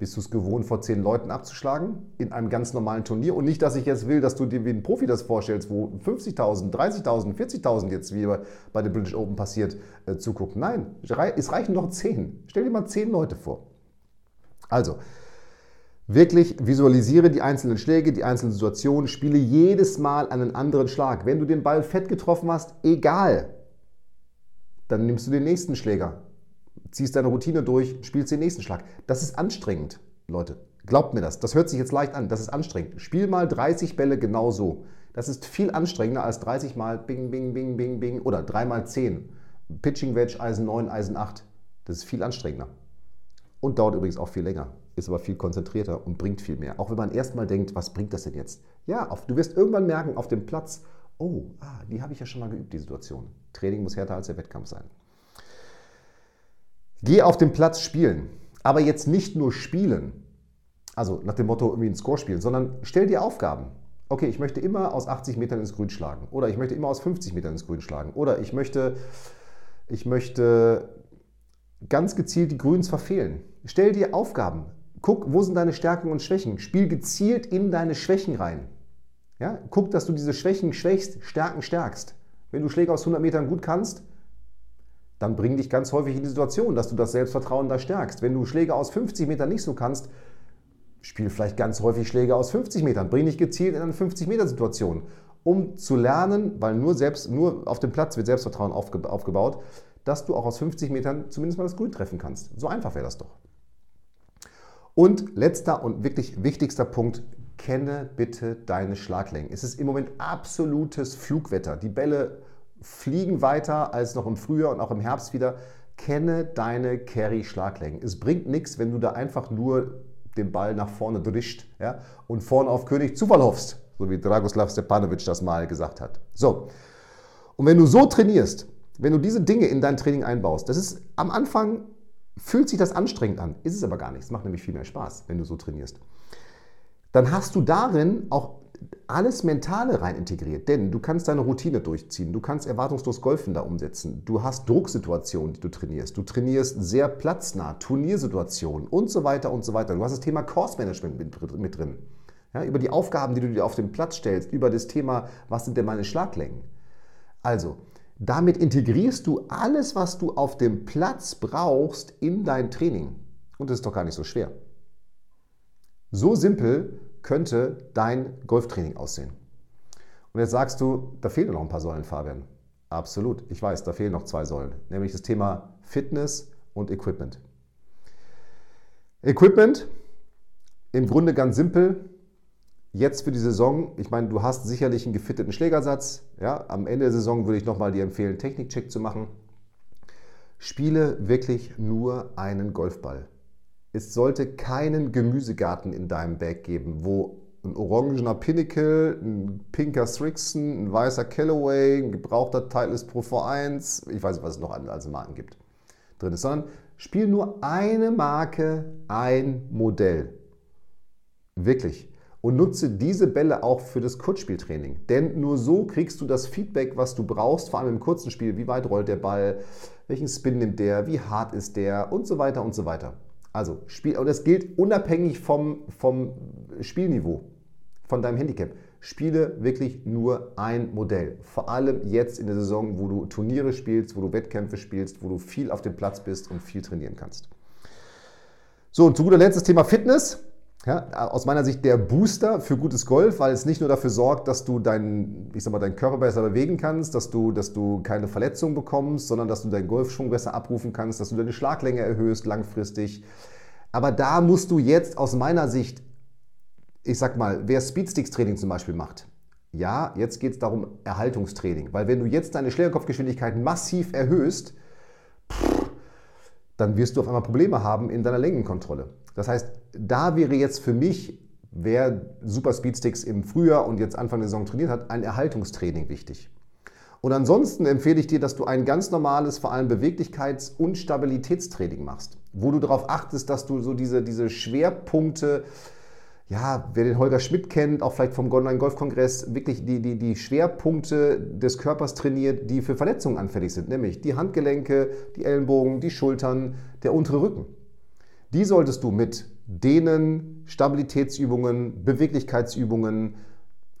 Bist 0.00 0.16
du 0.16 0.20
es 0.20 0.30
gewohnt, 0.30 0.64
vor 0.64 0.80
zehn 0.80 1.02
Leuten 1.02 1.30
abzuschlagen 1.30 2.10
in 2.16 2.32
einem 2.32 2.48
ganz 2.48 2.72
normalen 2.72 3.04
Turnier? 3.04 3.36
Und 3.36 3.44
nicht, 3.44 3.60
dass 3.60 3.76
ich 3.76 3.84
jetzt 3.84 4.08
will, 4.08 4.22
dass 4.22 4.34
du 4.34 4.46
dir 4.46 4.64
wie 4.64 4.70
ein 4.70 4.82
Profi 4.82 5.04
das 5.04 5.20
vorstellst, 5.20 5.68
wo 5.68 5.92
50.000, 6.02 6.70
30.000, 6.72 7.34
40.000 7.34 7.90
jetzt, 7.90 8.14
wie 8.14 8.26
bei 8.72 8.80
den 8.80 8.94
British 8.94 9.14
Open 9.14 9.36
passiert, 9.36 9.76
äh, 10.06 10.16
zugucken. 10.16 10.62
Nein, 10.62 10.86
es 11.02 11.52
reichen 11.52 11.74
noch 11.74 11.90
zehn. 11.90 12.44
Stell 12.46 12.64
dir 12.64 12.70
mal 12.70 12.86
zehn 12.86 13.10
Leute 13.10 13.36
vor. 13.36 13.66
Also, 14.70 14.96
wirklich 16.06 16.56
visualisiere 16.62 17.28
die 17.28 17.42
einzelnen 17.42 17.76
Schläge, 17.76 18.14
die 18.14 18.24
einzelnen 18.24 18.52
Situationen, 18.52 19.06
spiele 19.06 19.36
jedes 19.36 19.98
Mal 19.98 20.30
einen 20.30 20.54
anderen 20.54 20.88
Schlag. 20.88 21.26
Wenn 21.26 21.40
du 21.40 21.44
den 21.44 21.62
Ball 21.62 21.82
fett 21.82 22.08
getroffen 22.08 22.50
hast, 22.50 22.74
egal. 22.82 23.50
Dann 24.88 25.04
nimmst 25.04 25.26
du 25.26 25.30
den 25.30 25.44
nächsten 25.44 25.76
Schläger 25.76 26.22
ziehst 26.90 27.16
deine 27.16 27.28
Routine 27.28 27.62
durch, 27.62 27.96
spielst 28.02 28.32
den 28.32 28.40
nächsten 28.40 28.62
Schlag. 28.62 28.84
Das 29.06 29.22
ist 29.22 29.38
anstrengend, 29.38 30.00
Leute. 30.28 30.56
Glaubt 30.86 31.14
mir 31.14 31.20
das. 31.20 31.38
Das 31.40 31.54
hört 31.54 31.68
sich 31.68 31.78
jetzt 31.78 31.92
leicht 31.92 32.14
an. 32.14 32.28
Das 32.28 32.40
ist 32.40 32.48
anstrengend. 32.48 33.00
Spiel 33.00 33.26
mal 33.26 33.46
30 33.46 33.96
Bälle 33.96 34.18
genau 34.18 34.50
so. 34.50 34.84
Das 35.12 35.28
ist 35.28 35.44
viel 35.44 35.70
anstrengender 35.70 36.24
als 36.24 36.40
30 36.40 36.76
mal 36.76 36.98
Bing, 36.98 37.30
Bing, 37.30 37.52
Bing, 37.52 37.76
Bing, 37.76 38.00
Bing 38.00 38.20
oder 38.20 38.42
3 38.42 38.64
mal 38.64 38.86
10. 38.86 39.28
Pitching 39.82 40.14
Wedge, 40.14 40.40
Eisen 40.40 40.66
9, 40.66 40.88
Eisen 40.88 41.16
8. 41.16 41.44
Das 41.84 41.98
ist 41.98 42.04
viel 42.04 42.22
anstrengender. 42.22 42.68
Und 43.60 43.78
dauert 43.78 43.94
übrigens 43.94 44.16
auch 44.16 44.28
viel 44.28 44.42
länger. 44.42 44.72
Ist 44.96 45.08
aber 45.08 45.18
viel 45.18 45.36
konzentrierter 45.36 46.06
und 46.06 46.18
bringt 46.18 46.40
viel 46.40 46.56
mehr. 46.56 46.78
Auch 46.80 46.90
wenn 46.90 46.96
man 46.96 47.10
erstmal 47.10 47.46
denkt, 47.46 47.74
was 47.74 47.92
bringt 47.92 48.12
das 48.12 48.24
denn 48.24 48.34
jetzt? 48.34 48.62
Ja, 48.86 49.08
auf, 49.08 49.26
du 49.26 49.36
wirst 49.36 49.56
irgendwann 49.56 49.86
merken 49.86 50.16
auf 50.16 50.28
dem 50.28 50.46
Platz, 50.46 50.82
oh, 51.18 51.44
ah, 51.60 51.84
die 51.88 52.02
habe 52.02 52.12
ich 52.12 52.20
ja 52.20 52.26
schon 52.26 52.40
mal 52.40 52.50
geübt, 52.50 52.72
die 52.72 52.78
Situation. 52.78 53.28
Training 53.52 53.82
muss 53.82 53.96
härter 53.96 54.14
als 54.14 54.26
der 54.26 54.36
Wettkampf 54.36 54.68
sein. 54.68 54.84
Geh 57.02 57.22
auf 57.22 57.36
den 57.36 57.52
Platz 57.52 57.80
spielen, 57.80 58.28
aber 58.62 58.80
jetzt 58.80 59.06
nicht 59.06 59.36
nur 59.36 59.52
spielen, 59.52 60.12
also 60.94 61.20
nach 61.24 61.34
dem 61.34 61.46
Motto 61.46 61.68
irgendwie 61.68 61.86
einen 61.86 61.94
Score 61.94 62.18
spielen, 62.18 62.40
sondern 62.40 62.78
stell 62.82 63.06
dir 63.06 63.22
Aufgaben. 63.22 63.66
Okay, 64.08 64.26
ich 64.26 64.38
möchte 64.38 64.60
immer 64.60 64.92
aus 64.92 65.08
80 65.08 65.36
Metern 65.36 65.60
ins 65.60 65.72
Grün 65.72 65.88
schlagen 65.88 66.26
oder 66.30 66.48
ich 66.48 66.56
möchte 66.56 66.74
immer 66.74 66.88
aus 66.88 67.00
50 67.00 67.32
Metern 67.32 67.52
ins 67.52 67.66
Grün 67.66 67.80
schlagen 67.80 68.10
oder 68.12 68.40
ich 68.40 68.52
möchte, 68.52 68.96
ich 69.86 70.04
möchte 70.04 70.88
ganz 71.88 72.16
gezielt 72.16 72.50
die 72.52 72.58
Grüns 72.58 72.88
verfehlen. 72.88 73.42
Stell 73.64 73.92
dir 73.92 74.14
Aufgaben. 74.14 74.66
Guck, 75.00 75.32
wo 75.32 75.42
sind 75.42 75.54
deine 75.54 75.72
Stärken 75.72 76.10
und 76.10 76.20
Schwächen. 76.20 76.58
Spiel 76.58 76.88
gezielt 76.88 77.46
in 77.46 77.70
deine 77.70 77.94
Schwächen 77.94 78.36
rein. 78.36 78.68
Ja? 79.38 79.58
Guck, 79.70 79.90
dass 79.90 80.06
du 80.06 80.12
diese 80.12 80.34
Schwächen 80.34 80.72
schwächst, 80.72 81.22
Stärken 81.22 81.62
stärkst. 81.62 82.14
Wenn 82.50 82.62
du 82.62 82.68
Schläge 82.68 82.92
aus 82.92 83.02
100 83.02 83.22
Metern 83.22 83.48
gut 83.48 83.62
kannst, 83.62 84.02
dann 85.20 85.36
bring 85.36 85.58
dich 85.58 85.70
ganz 85.70 85.92
häufig 85.92 86.16
in 86.16 86.22
die 86.22 86.28
Situation, 86.28 86.74
dass 86.74 86.88
du 86.88 86.96
das 86.96 87.12
Selbstvertrauen 87.12 87.68
da 87.68 87.78
stärkst. 87.78 88.22
Wenn 88.22 88.34
du 88.34 88.46
Schläge 88.46 88.74
aus 88.74 88.90
50 88.90 89.28
Metern 89.28 89.50
nicht 89.50 89.62
so 89.62 89.74
kannst, 89.74 90.08
spiel 91.02 91.28
vielleicht 91.28 91.58
ganz 91.58 91.82
häufig 91.82 92.08
Schläge 92.08 92.34
aus 92.34 92.50
50 92.50 92.82
Metern. 92.82 93.10
Bring 93.10 93.26
dich 93.26 93.36
gezielt 93.36 93.76
in 93.76 93.82
eine 93.82 93.92
50-Meter-Situation, 93.92 95.02
um 95.44 95.76
zu 95.76 95.94
lernen, 95.94 96.56
weil 96.58 96.74
nur, 96.74 96.94
selbst, 96.94 97.30
nur 97.30 97.68
auf 97.68 97.80
dem 97.80 97.92
Platz 97.92 98.16
wird 98.16 98.26
Selbstvertrauen 98.26 98.72
aufgebaut, 98.72 99.62
dass 100.04 100.24
du 100.24 100.34
auch 100.34 100.46
aus 100.46 100.56
50 100.56 100.90
Metern 100.90 101.26
zumindest 101.28 101.58
mal 101.58 101.64
das 101.64 101.76
Grün 101.76 101.92
treffen 101.92 102.18
kannst. 102.18 102.58
So 102.58 102.66
einfach 102.66 102.94
wäre 102.94 103.04
das 103.04 103.18
doch. 103.18 103.36
Und 104.94 105.36
letzter 105.36 105.84
und 105.84 106.02
wirklich 106.02 106.42
wichtigster 106.42 106.86
Punkt, 106.86 107.22
kenne 107.58 108.08
bitte 108.16 108.56
deine 108.56 108.96
Schlaglängen. 108.96 109.52
Es 109.52 109.64
ist 109.64 109.78
im 109.78 109.86
Moment 109.86 110.12
absolutes 110.16 111.14
Flugwetter. 111.14 111.76
Die 111.76 111.90
Bälle 111.90 112.38
fliegen 112.82 113.42
weiter 113.42 113.94
als 113.94 114.14
noch 114.14 114.26
im 114.26 114.36
Frühjahr 114.36 114.72
und 114.72 114.80
auch 114.80 114.90
im 114.90 115.00
Herbst 115.00 115.32
wieder. 115.32 115.56
Kenne 115.96 116.44
deine 116.44 116.98
Carry-Schlaglängen. 116.98 118.02
Es 118.02 118.18
bringt 118.18 118.46
nichts, 118.46 118.78
wenn 118.78 118.90
du 118.90 118.98
da 118.98 119.12
einfach 119.12 119.50
nur 119.50 120.02
den 120.36 120.52
Ball 120.52 120.74
nach 120.74 120.88
vorne 120.88 121.20
drischt 121.20 121.66
ja, 121.78 121.98
und 122.26 122.42
vorne 122.42 122.70
auf 122.70 122.86
König 122.86 123.16
Zufall 123.16 123.42
hoffst, 123.42 123.78
so 123.98 124.08
wie 124.08 124.18
Dragoslav 124.18 124.70
Stepanovic 124.70 125.24
das 125.24 125.42
mal 125.42 125.66
gesagt 125.66 126.00
hat. 126.00 126.20
So, 126.32 126.68
und 127.56 127.66
wenn 127.66 127.76
du 127.76 127.86
so 127.86 128.06
trainierst, 128.06 128.66
wenn 128.98 129.12
du 129.12 129.18
diese 129.18 129.40
Dinge 129.40 129.66
in 129.66 129.80
dein 129.80 129.96
Training 129.96 130.24
einbaust, 130.24 130.68
das 130.68 130.76
ist 130.76 131.02
am 131.16 131.30
Anfang, 131.30 131.82
fühlt 132.36 132.68
sich 132.68 132.78
das 132.78 132.92
anstrengend 132.92 133.40
an, 133.40 133.56
ist 133.64 133.74
es 133.74 133.84
aber 133.84 133.98
gar 133.98 134.12
nicht. 134.12 134.22
Es 134.22 134.30
macht 134.30 134.44
nämlich 134.44 134.62
viel 134.62 134.72
mehr 134.72 134.84
Spaß, 134.84 135.24
wenn 135.26 135.36
du 135.38 135.44
so 135.44 135.56
trainierst. 135.56 136.00
Dann 137.12 137.32
hast 137.32 137.54
du 137.54 137.60
darin 137.60 138.26
auch 138.30 138.59
alles 139.10 139.42
Mentale 139.44 140.00
rein 140.00 140.16
integriert. 140.16 140.68
Denn 140.68 140.90
du 140.90 140.98
kannst 140.98 141.28
deine 141.28 141.40
Routine 141.40 141.80
durchziehen, 141.80 142.32
du 142.32 142.40
kannst 142.40 142.66
erwartungslos 142.66 143.20
Golfen 143.20 143.54
da 143.54 143.60
umsetzen, 143.60 144.22
du 144.24 144.42
hast 144.42 144.68
Drucksituationen, 144.68 145.54
die 145.54 145.60
du 145.60 145.68
trainierst, 145.68 146.16
du 146.16 146.22
trainierst 146.22 146.82
sehr 146.82 147.08
platznah, 147.08 147.74
Turniersituationen 147.74 148.86
und 148.86 149.10
so 149.10 149.24
weiter 149.24 149.52
und 149.52 149.64
so 149.64 149.74
weiter. 149.74 149.94
Du 149.94 150.04
hast 150.04 150.12
das 150.12 150.20
Thema 150.20 150.42
Course 150.42 150.78
Management 150.78 151.18
mit, 151.18 151.58
mit 151.58 151.78
drin. 151.78 151.98
Ja, 152.54 152.64
über 152.64 152.78
die 152.78 152.90
Aufgaben, 152.90 153.34
die 153.34 153.40
du 153.40 153.52
dir 153.52 153.64
auf 153.64 153.76
den 153.76 153.92
Platz 153.92 154.16
stellst, 154.16 154.52
über 154.52 154.70
das 154.70 154.86
Thema, 154.88 155.28
was 155.48 155.64
sind 155.64 155.76
denn 155.76 155.84
meine 155.84 156.04
Schlaglängen. 156.04 156.62
Also, 157.42 157.76
damit 158.18 158.56
integrierst 158.56 159.26
du 159.26 159.46
alles, 159.48 159.94
was 159.94 160.18
du 160.18 160.32
auf 160.32 160.58
dem 160.58 160.84
Platz 160.84 161.36
brauchst, 161.36 162.12
in 162.20 162.44
dein 162.44 162.70
Training. 162.70 163.16
Und 163.56 163.70
das 163.70 163.78
ist 163.78 163.86
doch 163.86 163.94
gar 163.94 164.04
nicht 164.04 164.14
so 164.14 164.24
schwer. 164.24 164.50
So 166.10 166.34
simpel 166.34 167.00
könnte 167.22 167.78
dein 167.94 168.34
Golftraining 168.46 168.96
aussehen? 168.96 169.30
Und 170.32 170.40
jetzt 170.40 170.50
sagst 170.50 170.80
du, 170.80 171.16
da 171.20 171.28
fehlen 171.28 171.52
noch 171.52 171.60
ein 171.60 171.68
paar 171.68 171.80
Säulen, 171.80 172.04
Fabian. 172.04 172.44
Absolut, 172.88 173.44
ich 173.50 173.62
weiß, 173.62 173.84
da 173.84 173.92
fehlen 173.92 174.12
noch 174.12 174.24
zwei 174.24 174.44
Säulen, 174.44 174.74
nämlich 174.88 175.12
das 175.12 175.22
Thema 175.22 175.74
Fitness 175.82 176.50
und 176.74 176.90
Equipment. 176.90 177.40
Equipment, 179.22 179.86
im 180.92 181.06
Grunde 181.06 181.34
ganz 181.34 181.56
simpel, 181.56 182.10
jetzt 182.92 183.22
für 183.22 183.32
die 183.32 183.38
Saison, 183.38 183.92
ich 183.96 184.10
meine, 184.10 184.28
du 184.28 184.42
hast 184.42 184.66
sicherlich 184.66 185.04
einen 185.04 185.12
gefitteten 185.12 185.52
Schlägersatz. 185.52 186.22
Ja, 186.40 186.64
am 186.68 186.86
Ende 186.86 187.04
der 187.04 187.12
Saison 187.12 187.46
würde 187.46 187.58
ich 187.58 187.64
nochmal 187.64 187.92
dir 187.92 188.02
empfehlen, 188.02 188.38
Technikcheck 188.38 188.90
zu 188.90 188.98
machen. 188.98 189.28
Spiele 190.58 191.28
wirklich 191.28 191.78
nur 191.78 192.32
einen 192.36 192.72
Golfball. 192.72 193.28
Es 193.92 194.14
sollte 194.14 194.54
keinen 194.54 195.10
Gemüsegarten 195.10 195.92
in 195.92 196.06
deinem 196.06 196.38
Bag 196.38 196.62
geben, 196.62 197.04
wo 197.04 197.40
ein 197.64 197.74
orangener 197.76 198.34
Pinnacle, 198.34 199.18
ein 199.20 199.64
pinker 199.72 200.06
Strixon, 200.06 200.84
ein 200.84 200.92
weißer 200.92 201.24
Callaway, 201.24 201.98
ein 201.98 202.12
gebrauchter 202.12 202.68
Titleist 202.68 203.08
Pro 203.08 203.20
V1, 203.20 204.08
ich 204.08 204.22
weiß 204.22 204.36
nicht, 204.36 204.44
was 204.44 204.56
es 204.56 204.60
noch 204.60 204.70
als 204.70 205.08
Marken 205.08 205.34
gibt, 205.34 205.58
drin 206.18 206.32
ist, 206.32 206.42
sondern 206.42 206.70
spiel 206.96 207.26
nur 207.26 207.62
eine 207.62 208.12
Marke, 208.12 208.92
ein 209.08 209.66
Modell. 209.70 210.34
Wirklich. 211.56 212.08
Und 212.42 212.56
nutze 212.56 212.90
diese 212.90 213.26
Bälle 213.26 213.62
auch 213.62 213.80
für 213.80 214.00
das 214.00 214.18
Kurzspieltraining. 214.18 215.06
Denn 215.08 215.40
nur 215.40 215.58
so 215.58 215.84
kriegst 215.84 216.20
du 216.22 216.26
das 216.26 216.46
Feedback, 216.46 216.96
was 216.96 217.14
du 217.14 217.24
brauchst, 217.24 217.68
vor 217.68 217.80
allem 217.80 217.96
im 217.96 218.00
kurzen 218.00 218.30
Spiel. 218.30 218.56
Wie 218.56 218.66
weit 218.66 218.88
rollt 218.88 219.08
der 219.08 219.16
Ball? 219.16 219.58
Welchen 220.06 220.28
Spin 220.28 220.56
nimmt 220.56 220.78
der? 220.78 221.06
Wie 221.06 221.20
hart 221.20 221.54
ist 221.54 221.76
der? 221.76 222.12
Und 222.12 222.26
so 222.26 222.38
weiter 222.38 222.64
und 222.64 222.74
so 222.74 222.86
weiter. 222.86 223.14
Also, 223.52 223.80
Spiel, 223.86 224.16
und 224.16 224.26
das 224.26 224.44
gilt 224.44 224.78
unabhängig 224.78 225.40
vom, 225.40 225.82
vom 225.98 226.32
Spielniveau, 226.80 227.44
von 228.06 228.22
deinem 228.22 228.36
Handicap. 228.36 228.70
Spiele 229.00 229.56
wirklich 229.60 230.04
nur 230.04 230.52
ein 230.56 230.94
Modell. 230.94 231.38
Vor 231.42 231.68
allem 231.70 232.06
jetzt 232.06 232.38
in 232.38 232.46
der 232.46 232.54
Saison, 232.54 232.98
wo 232.98 233.08
du 233.08 233.26
Turniere 233.26 233.72
spielst, 233.72 234.14
wo 234.14 234.20
du 234.20 234.32
Wettkämpfe 234.32 234.76
spielst, 234.76 235.22
wo 235.22 235.28
du 235.28 235.38
viel 235.38 235.70
auf 235.70 235.80
dem 235.80 235.96
Platz 235.96 236.20
bist 236.20 236.50
und 236.50 236.62
viel 236.62 236.82
trainieren 236.82 237.16
kannst. 237.16 237.48
So, 238.92 239.06
und 239.06 239.16
zu 239.16 239.24
guter 239.24 239.38
Letzt 239.38 239.56
das 239.56 239.64
Thema 239.64 239.84
Fitness. 239.84 240.44
Ja, 240.86 241.10
aus 241.28 241.44
meiner 241.44 241.62
Sicht 241.62 241.84
der 241.84 241.98
Booster 241.98 242.58
für 242.58 242.78
gutes 242.78 243.04
Golf, 243.04 243.38
weil 243.38 243.52
es 243.52 243.66
nicht 243.66 243.80
nur 243.80 243.88
dafür 243.88 244.08
sorgt, 244.08 244.48
dass 244.48 244.64
du 244.64 244.78
deinen, 244.78 245.50
ich 245.54 245.62
sag 245.62 245.72
mal, 245.72 245.78
deinen 245.78 245.94
Körper 245.94 246.16
besser 246.16 246.40
bewegen 246.40 246.78
kannst, 246.78 247.14
dass 247.14 247.28
du, 247.28 247.52
dass 247.52 247.74
du 247.74 248.02
keine 248.02 248.28
Verletzungen 248.28 248.74
bekommst, 248.74 249.28
sondern 249.28 249.46
dass 249.46 249.60
du 249.62 249.68
deinen 249.68 249.88
Golfschwung 249.88 250.30
besser 250.30 250.54
abrufen 250.54 250.94
kannst, 250.94 251.20
dass 251.20 251.28
du 251.28 251.36
deine 251.36 251.52
Schlaglänge 251.52 252.00
erhöhst 252.00 252.46
langfristig. 252.46 253.22
Aber 253.92 254.10
da 254.10 254.40
musst 254.40 254.70
du 254.70 254.78
jetzt 254.78 255.18
aus 255.18 255.34
meiner 255.34 255.68
Sicht, 255.68 256.02
ich 257.02 257.18
sag 257.18 257.36
mal, 257.36 257.68
wer 257.68 257.82
Speedsticks-Training 257.82 258.56
zum 258.56 258.70
Beispiel 258.70 258.94
macht, 258.94 259.28
ja, 259.72 260.14
jetzt 260.16 260.40
geht 260.40 260.52
es 260.52 260.58
darum 260.58 260.98
Erhaltungstraining, 261.04 261.92
weil 261.92 262.08
wenn 262.08 262.20
du 262.20 262.24
jetzt 262.24 262.54
deine 262.54 262.70
Schlägerkopfgeschwindigkeit 262.70 263.54
massiv 263.56 264.14
erhöhst, 264.14 264.72
pff, 265.52 265.89
dann 266.80 266.96
wirst 266.96 267.16
du 267.16 267.20
auf 267.20 267.26
einmal 267.26 267.42
Probleme 267.42 267.82
haben 267.82 268.10
in 268.10 268.22
deiner 268.22 268.38
Längenkontrolle. 268.38 269.10
Das 269.34 269.48
heißt, 269.48 269.68
da 269.92 270.36
wäre 270.36 270.54
jetzt 270.54 270.80
für 270.80 270.92
mich, 270.92 271.38
wer 271.70 272.22
Super 272.42 272.72
Speedsticks 272.72 273.22
im 273.22 273.44
Frühjahr 273.44 273.86
und 273.86 274.00
jetzt 274.00 274.18
Anfang 274.18 274.40
der 274.40 274.48
Saison 274.48 274.66
trainiert 274.66 274.90
hat, 274.90 275.10
ein 275.10 275.22
Erhaltungstraining 275.22 276.08
wichtig. 276.08 276.50
Und 277.20 277.32
ansonsten 277.32 277.84
empfehle 277.84 278.18
ich 278.18 278.26
dir, 278.26 278.40
dass 278.40 278.56
du 278.56 278.64
ein 278.64 278.86
ganz 278.86 279.10
normales, 279.10 279.58
vor 279.58 279.72
allem 279.72 279.88
Beweglichkeits- 279.88 280.72
und 280.78 280.96
Stabilitätstraining 280.96 282.02
machst, 282.02 282.38
wo 282.54 282.70
du 282.70 282.78
darauf 282.78 283.10
achtest, 283.10 283.50
dass 283.50 283.66
du 283.66 283.80
so 283.80 283.92
diese, 283.92 284.22
diese 284.22 284.48
Schwerpunkte, 284.48 285.64
ja, 286.50 286.90
wer 286.94 287.04
den 287.04 287.16
Holger 287.16 287.38
Schmidt 287.38 287.70
kennt, 287.70 288.02
auch 288.02 288.12
vielleicht 288.12 288.34
vom 288.34 288.52
Online-Golf-Kongress, 288.52 289.54
wirklich 289.54 289.84
die, 289.86 290.02
die, 290.02 290.18
die 290.18 290.34
Schwerpunkte 290.34 291.38
des 291.38 291.78
Körpers 291.78 292.16
trainiert, 292.16 292.68
die 292.68 292.82
für 292.82 292.96
Verletzungen 292.96 293.38
anfällig 293.38 293.72
sind, 293.72 293.88
nämlich 293.88 294.20
die 294.20 294.34
Handgelenke, 294.34 295.10
die 295.36 295.44
Ellenbogen, 295.44 296.00
die 296.00 296.10
Schultern, 296.10 296.74
der 297.04 297.14
untere 297.14 297.40
Rücken. 297.40 297.66
Die 298.52 298.64
solltest 298.64 299.04
du 299.04 299.12
mit 299.12 299.48
Dehnen, 299.68 300.64
Stabilitätsübungen, 300.66 302.04
Beweglichkeitsübungen. 302.04 303.36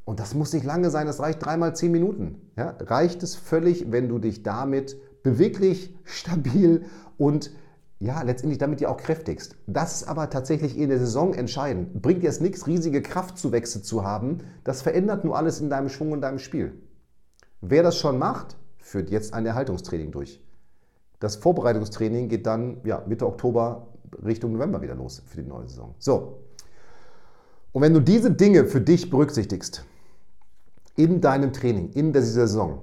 Und 0.04 0.18
das 0.18 0.34
muss 0.34 0.52
nicht 0.52 0.64
lange 0.64 0.90
sein, 0.90 1.06
das 1.06 1.20
reicht 1.20 1.44
dreimal 1.44 1.76
zehn 1.76 1.92
Minuten. 1.92 2.50
Ja, 2.56 2.76
reicht 2.80 3.22
es 3.22 3.36
völlig, 3.36 3.92
wenn 3.92 4.08
du 4.08 4.18
dich 4.18 4.42
damit 4.42 4.96
beweglich, 5.22 5.96
stabil 6.02 6.82
und 7.16 7.52
ja, 8.00 8.22
letztendlich 8.22 8.58
damit 8.58 8.80
dir 8.80 8.90
auch 8.90 8.96
kräftigst. 8.96 9.56
Das 9.66 10.00
ist 10.00 10.08
aber 10.08 10.30
tatsächlich 10.30 10.76
in 10.76 10.88
der 10.88 10.98
Saison 10.98 11.34
entscheidend. 11.34 12.00
Bringt 12.00 12.22
dir 12.22 12.30
es 12.30 12.40
nichts, 12.40 12.66
riesige 12.66 13.02
Kraftzuwächse 13.02 13.82
zu 13.82 14.04
haben. 14.04 14.38
Das 14.64 14.80
verändert 14.80 15.24
nur 15.24 15.36
alles 15.36 15.60
in 15.60 15.68
deinem 15.68 15.90
Schwung 15.90 16.12
und 16.12 16.22
deinem 16.22 16.38
Spiel. 16.38 16.72
Wer 17.60 17.82
das 17.82 17.98
schon 17.98 18.18
macht, 18.18 18.56
führt 18.78 19.10
jetzt 19.10 19.34
ein 19.34 19.44
Erhaltungstraining 19.44 20.12
durch. 20.12 20.42
Das 21.20 21.36
Vorbereitungstraining 21.36 22.30
geht 22.30 22.46
dann 22.46 22.80
ja, 22.84 23.04
Mitte 23.06 23.26
Oktober 23.26 23.88
Richtung 24.24 24.54
November 24.54 24.80
wieder 24.80 24.94
los 24.94 25.22
für 25.26 25.42
die 25.42 25.48
neue 25.48 25.68
Saison. 25.68 25.94
So. 25.98 26.38
Und 27.72 27.82
wenn 27.82 27.92
du 27.92 28.00
diese 28.00 28.30
Dinge 28.30 28.64
für 28.64 28.80
dich 28.80 29.10
berücksichtigst, 29.10 29.84
in 30.96 31.20
deinem 31.20 31.52
Training, 31.52 31.90
in 31.92 32.12
dieser 32.12 32.46
Saison, 32.46 32.82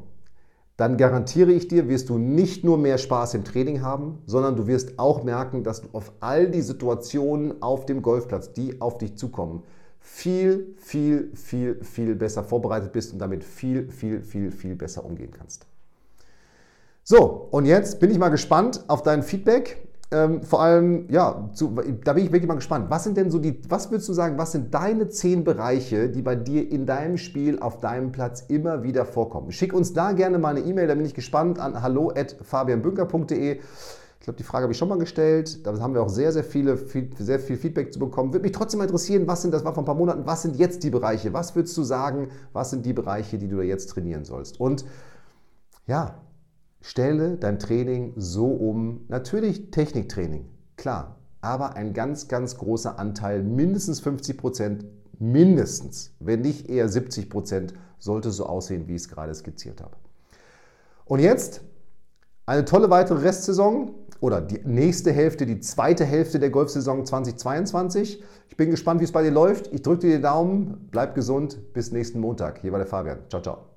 dann 0.78 0.96
garantiere 0.96 1.52
ich 1.52 1.68
dir, 1.68 1.90
wirst 1.90 2.10
du 2.10 2.20
nicht 2.20 2.64
nur 2.64 2.78
mehr 2.78 3.00
Spaß 3.00 3.34
im 3.34 3.44
Training 3.44 3.82
haben, 3.82 4.20
sondern 4.28 4.56
du 4.56 4.68
wirst 4.68 5.00
auch 5.00 5.24
merken, 5.24 5.64
dass 5.64 5.82
du 5.82 5.88
auf 5.92 6.14
all 6.20 6.50
die 6.50 6.62
Situationen 6.62 7.64
auf 7.64 7.88
dem 7.88 8.04
Golfplatz, 8.04 8.54
die 8.54 8.80
auf 8.80 9.00
dich 9.00 9.18
zukommen, 9.18 9.64
viel, 10.00 10.76
viel, 10.78 11.32
viel, 11.36 11.84
viel 11.84 12.16
besser 12.16 12.44
vorbereitet 12.44 12.92
bist 12.92 13.12
und 13.12 13.20
damit 13.20 13.44
viel, 13.44 13.90
viel, 13.90 14.22
viel, 14.22 14.52
viel 14.52 14.76
besser 14.76 15.04
umgehen 15.04 15.32
kannst. 15.32 15.66
So, 17.04 17.48
und 17.52 17.66
jetzt 17.66 18.00
bin 18.00 18.12
ich 18.12 18.20
mal 18.20 18.30
gespannt 18.30 18.84
auf 18.88 19.02
dein 19.02 19.24
Feedback. 19.24 19.87
Ähm, 20.10 20.42
vor 20.42 20.62
allem, 20.62 21.10
ja, 21.10 21.50
zu, 21.54 21.76
da 22.06 22.14
bin 22.14 22.24
ich 22.24 22.32
wirklich 22.32 22.48
mal 22.48 22.56
gespannt. 22.56 22.90
Was 22.90 23.04
sind 23.04 23.18
denn 23.18 23.30
so 23.30 23.40
die, 23.40 23.60
was 23.68 23.92
würdest 23.92 24.08
du 24.08 24.14
sagen, 24.14 24.38
was 24.38 24.54
sind 24.54 24.74
deine 24.74 25.10
zehn 25.10 25.44
Bereiche, 25.44 26.08
die 26.08 26.22
bei 26.22 26.36
dir 26.36 26.72
in 26.72 26.86
deinem 26.86 27.18
Spiel 27.18 27.60
auf 27.60 27.82
deinem 27.82 28.14
Platz 28.14 28.46
immer 28.48 28.84
wieder 28.84 29.04
vorkommen? 29.04 29.52
Schick 29.52 29.74
uns 29.74 29.92
da 29.92 30.14
gerne 30.14 30.40
mal 30.40 30.56
eine 30.56 30.62
E-Mail, 30.62 30.88
da 30.88 30.96
bin 30.96 31.06
ich 31.06 31.14
gespannt 31.14 31.60
an 31.60 31.82
hallo@fabianbünker.de. 31.82 33.60
Ich 34.20 34.24
glaube, 34.24 34.38
die 34.38 34.44
Frage 34.44 34.64
habe 34.64 34.72
ich 34.72 34.78
schon 34.78 34.90
mal 34.90 34.98
gestellt. 34.98 35.66
Da 35.66 35.78
haben 35.80 35.94
wir 35.94 36.02
auch 36.02 36.10
sehr, 36.10 36.32
sehr, 36.32 36.44
viele, 36.44 36.78
sehr 37.18 37.40
viel 37.40 37.58
Feedback 37.58 37.92
zu 37.92 38.00
bekommen. 38.00 38.32
Würde 38.32 38.44
mich 38.44 38.54
trotzdem 38.54 38.78
mal 38.78 38.86
interessieren, 38.86 39.28
was 39.28 39.42
sind, 39.42 39.54
das 39.54 39.66
war 39.66 39.74
vor 39.74 39.84
ein 39.84 39.86
paar 39.86 39.96
Monaten, 39.96 40.26
was 40.26 40.42
sind 40.42 40.56
jetzt 40.56 40.84
die 40.84 40.90
Bereiche? 40.90 41.34
Was 41.34 41.56
würdest 41.56 41.76
du 41.78 41.84
sagen, 41.84 42.30
was 42.54 42.70
sind 42.70 42.86
die 42.86 42.94
Bereiche, 42.94 43.38
die 43.38 43.48
du 43.50 43.58
da 43.58 43.64
jetzt 43.64 43.88
trainieren 43.88 44.24
sollst? 44.24 44.60
Und 44.60 44.86
ja, 45.86 46.16
Stelle 46.88 47.36
dein 47.36 47.60
Training 47.60 48.14
so 48.16 48.48
um, 48.48 49.02
natürlich 49.10 49.72
Techniktraining, 49.72 50.46
klar, 50.78 51.18
aber 51.42 51.76
ein 51.76 51.92
ganz, 51.92 52.30
ganz 52.30 52.58
großer 52.58 52.98
Anteil, 52.98 53.44
mindestens 53.44 54.00
50 54.00 54.38
Prozent, 54.38 54.86
mindestens, 55.20 56.14
wenn 56.22 56.40
nicht 56.40 56.70
eher 56.70 56.88
70 56.88 57.30
Prozent, 57.30 57.74
sollte 58.00 58.32
so 58.32 58.46
aussehen, 58.46 58.88
wie 58.88 58.96
ich 58.96 59.02
es 59.02 59.10
gerade 59.10 59.36
skizziert 59.36 59.82
habe. 59.82 59.98
Und 61.04 61.20
jetzt 61.20 61.60
eine 62.46 62.64
tolle 62.64 62.90
weitere 62.90 63.20
Restsaison 63.20 63.92
oder 64.22 64.40
die 64.40 64.62
nächste 64.64 65.12
Hälfte, 65.12 65.46
die 65.46 65.60
zweite 65.60 66.06
Hälfte 66.06 66.40
der 66.40 66.52
Golfsaison 66.52 67.06
2022. 67.06 68.24
Ich 68.48 68.56
bin 68.56 68.72
gespannt, 68.72 69.02
wie 69.02 69.06
es 69.06 69.12
bei 69.12 69.24
dir 69.24 69.32
läuft. 69.32 69.74
Ich 69.74 69.82
drücke 69.82 70.08
dir 70.08 70.12
den 70.12 70.22
Daumen, 70.22 70.88
bleib 70.90 71.16
gesund, 71.16 71.74
bis 71.74 71.92
nächsten 71.92 72.22
Montag. 72.22 72.60
Hier 72.60 72.72
war 72.72 72.80
der 72.80 72.88
Fabian. 72.88 73.20
Ciao, 73.30 73.42
ciao. 73.42 73.77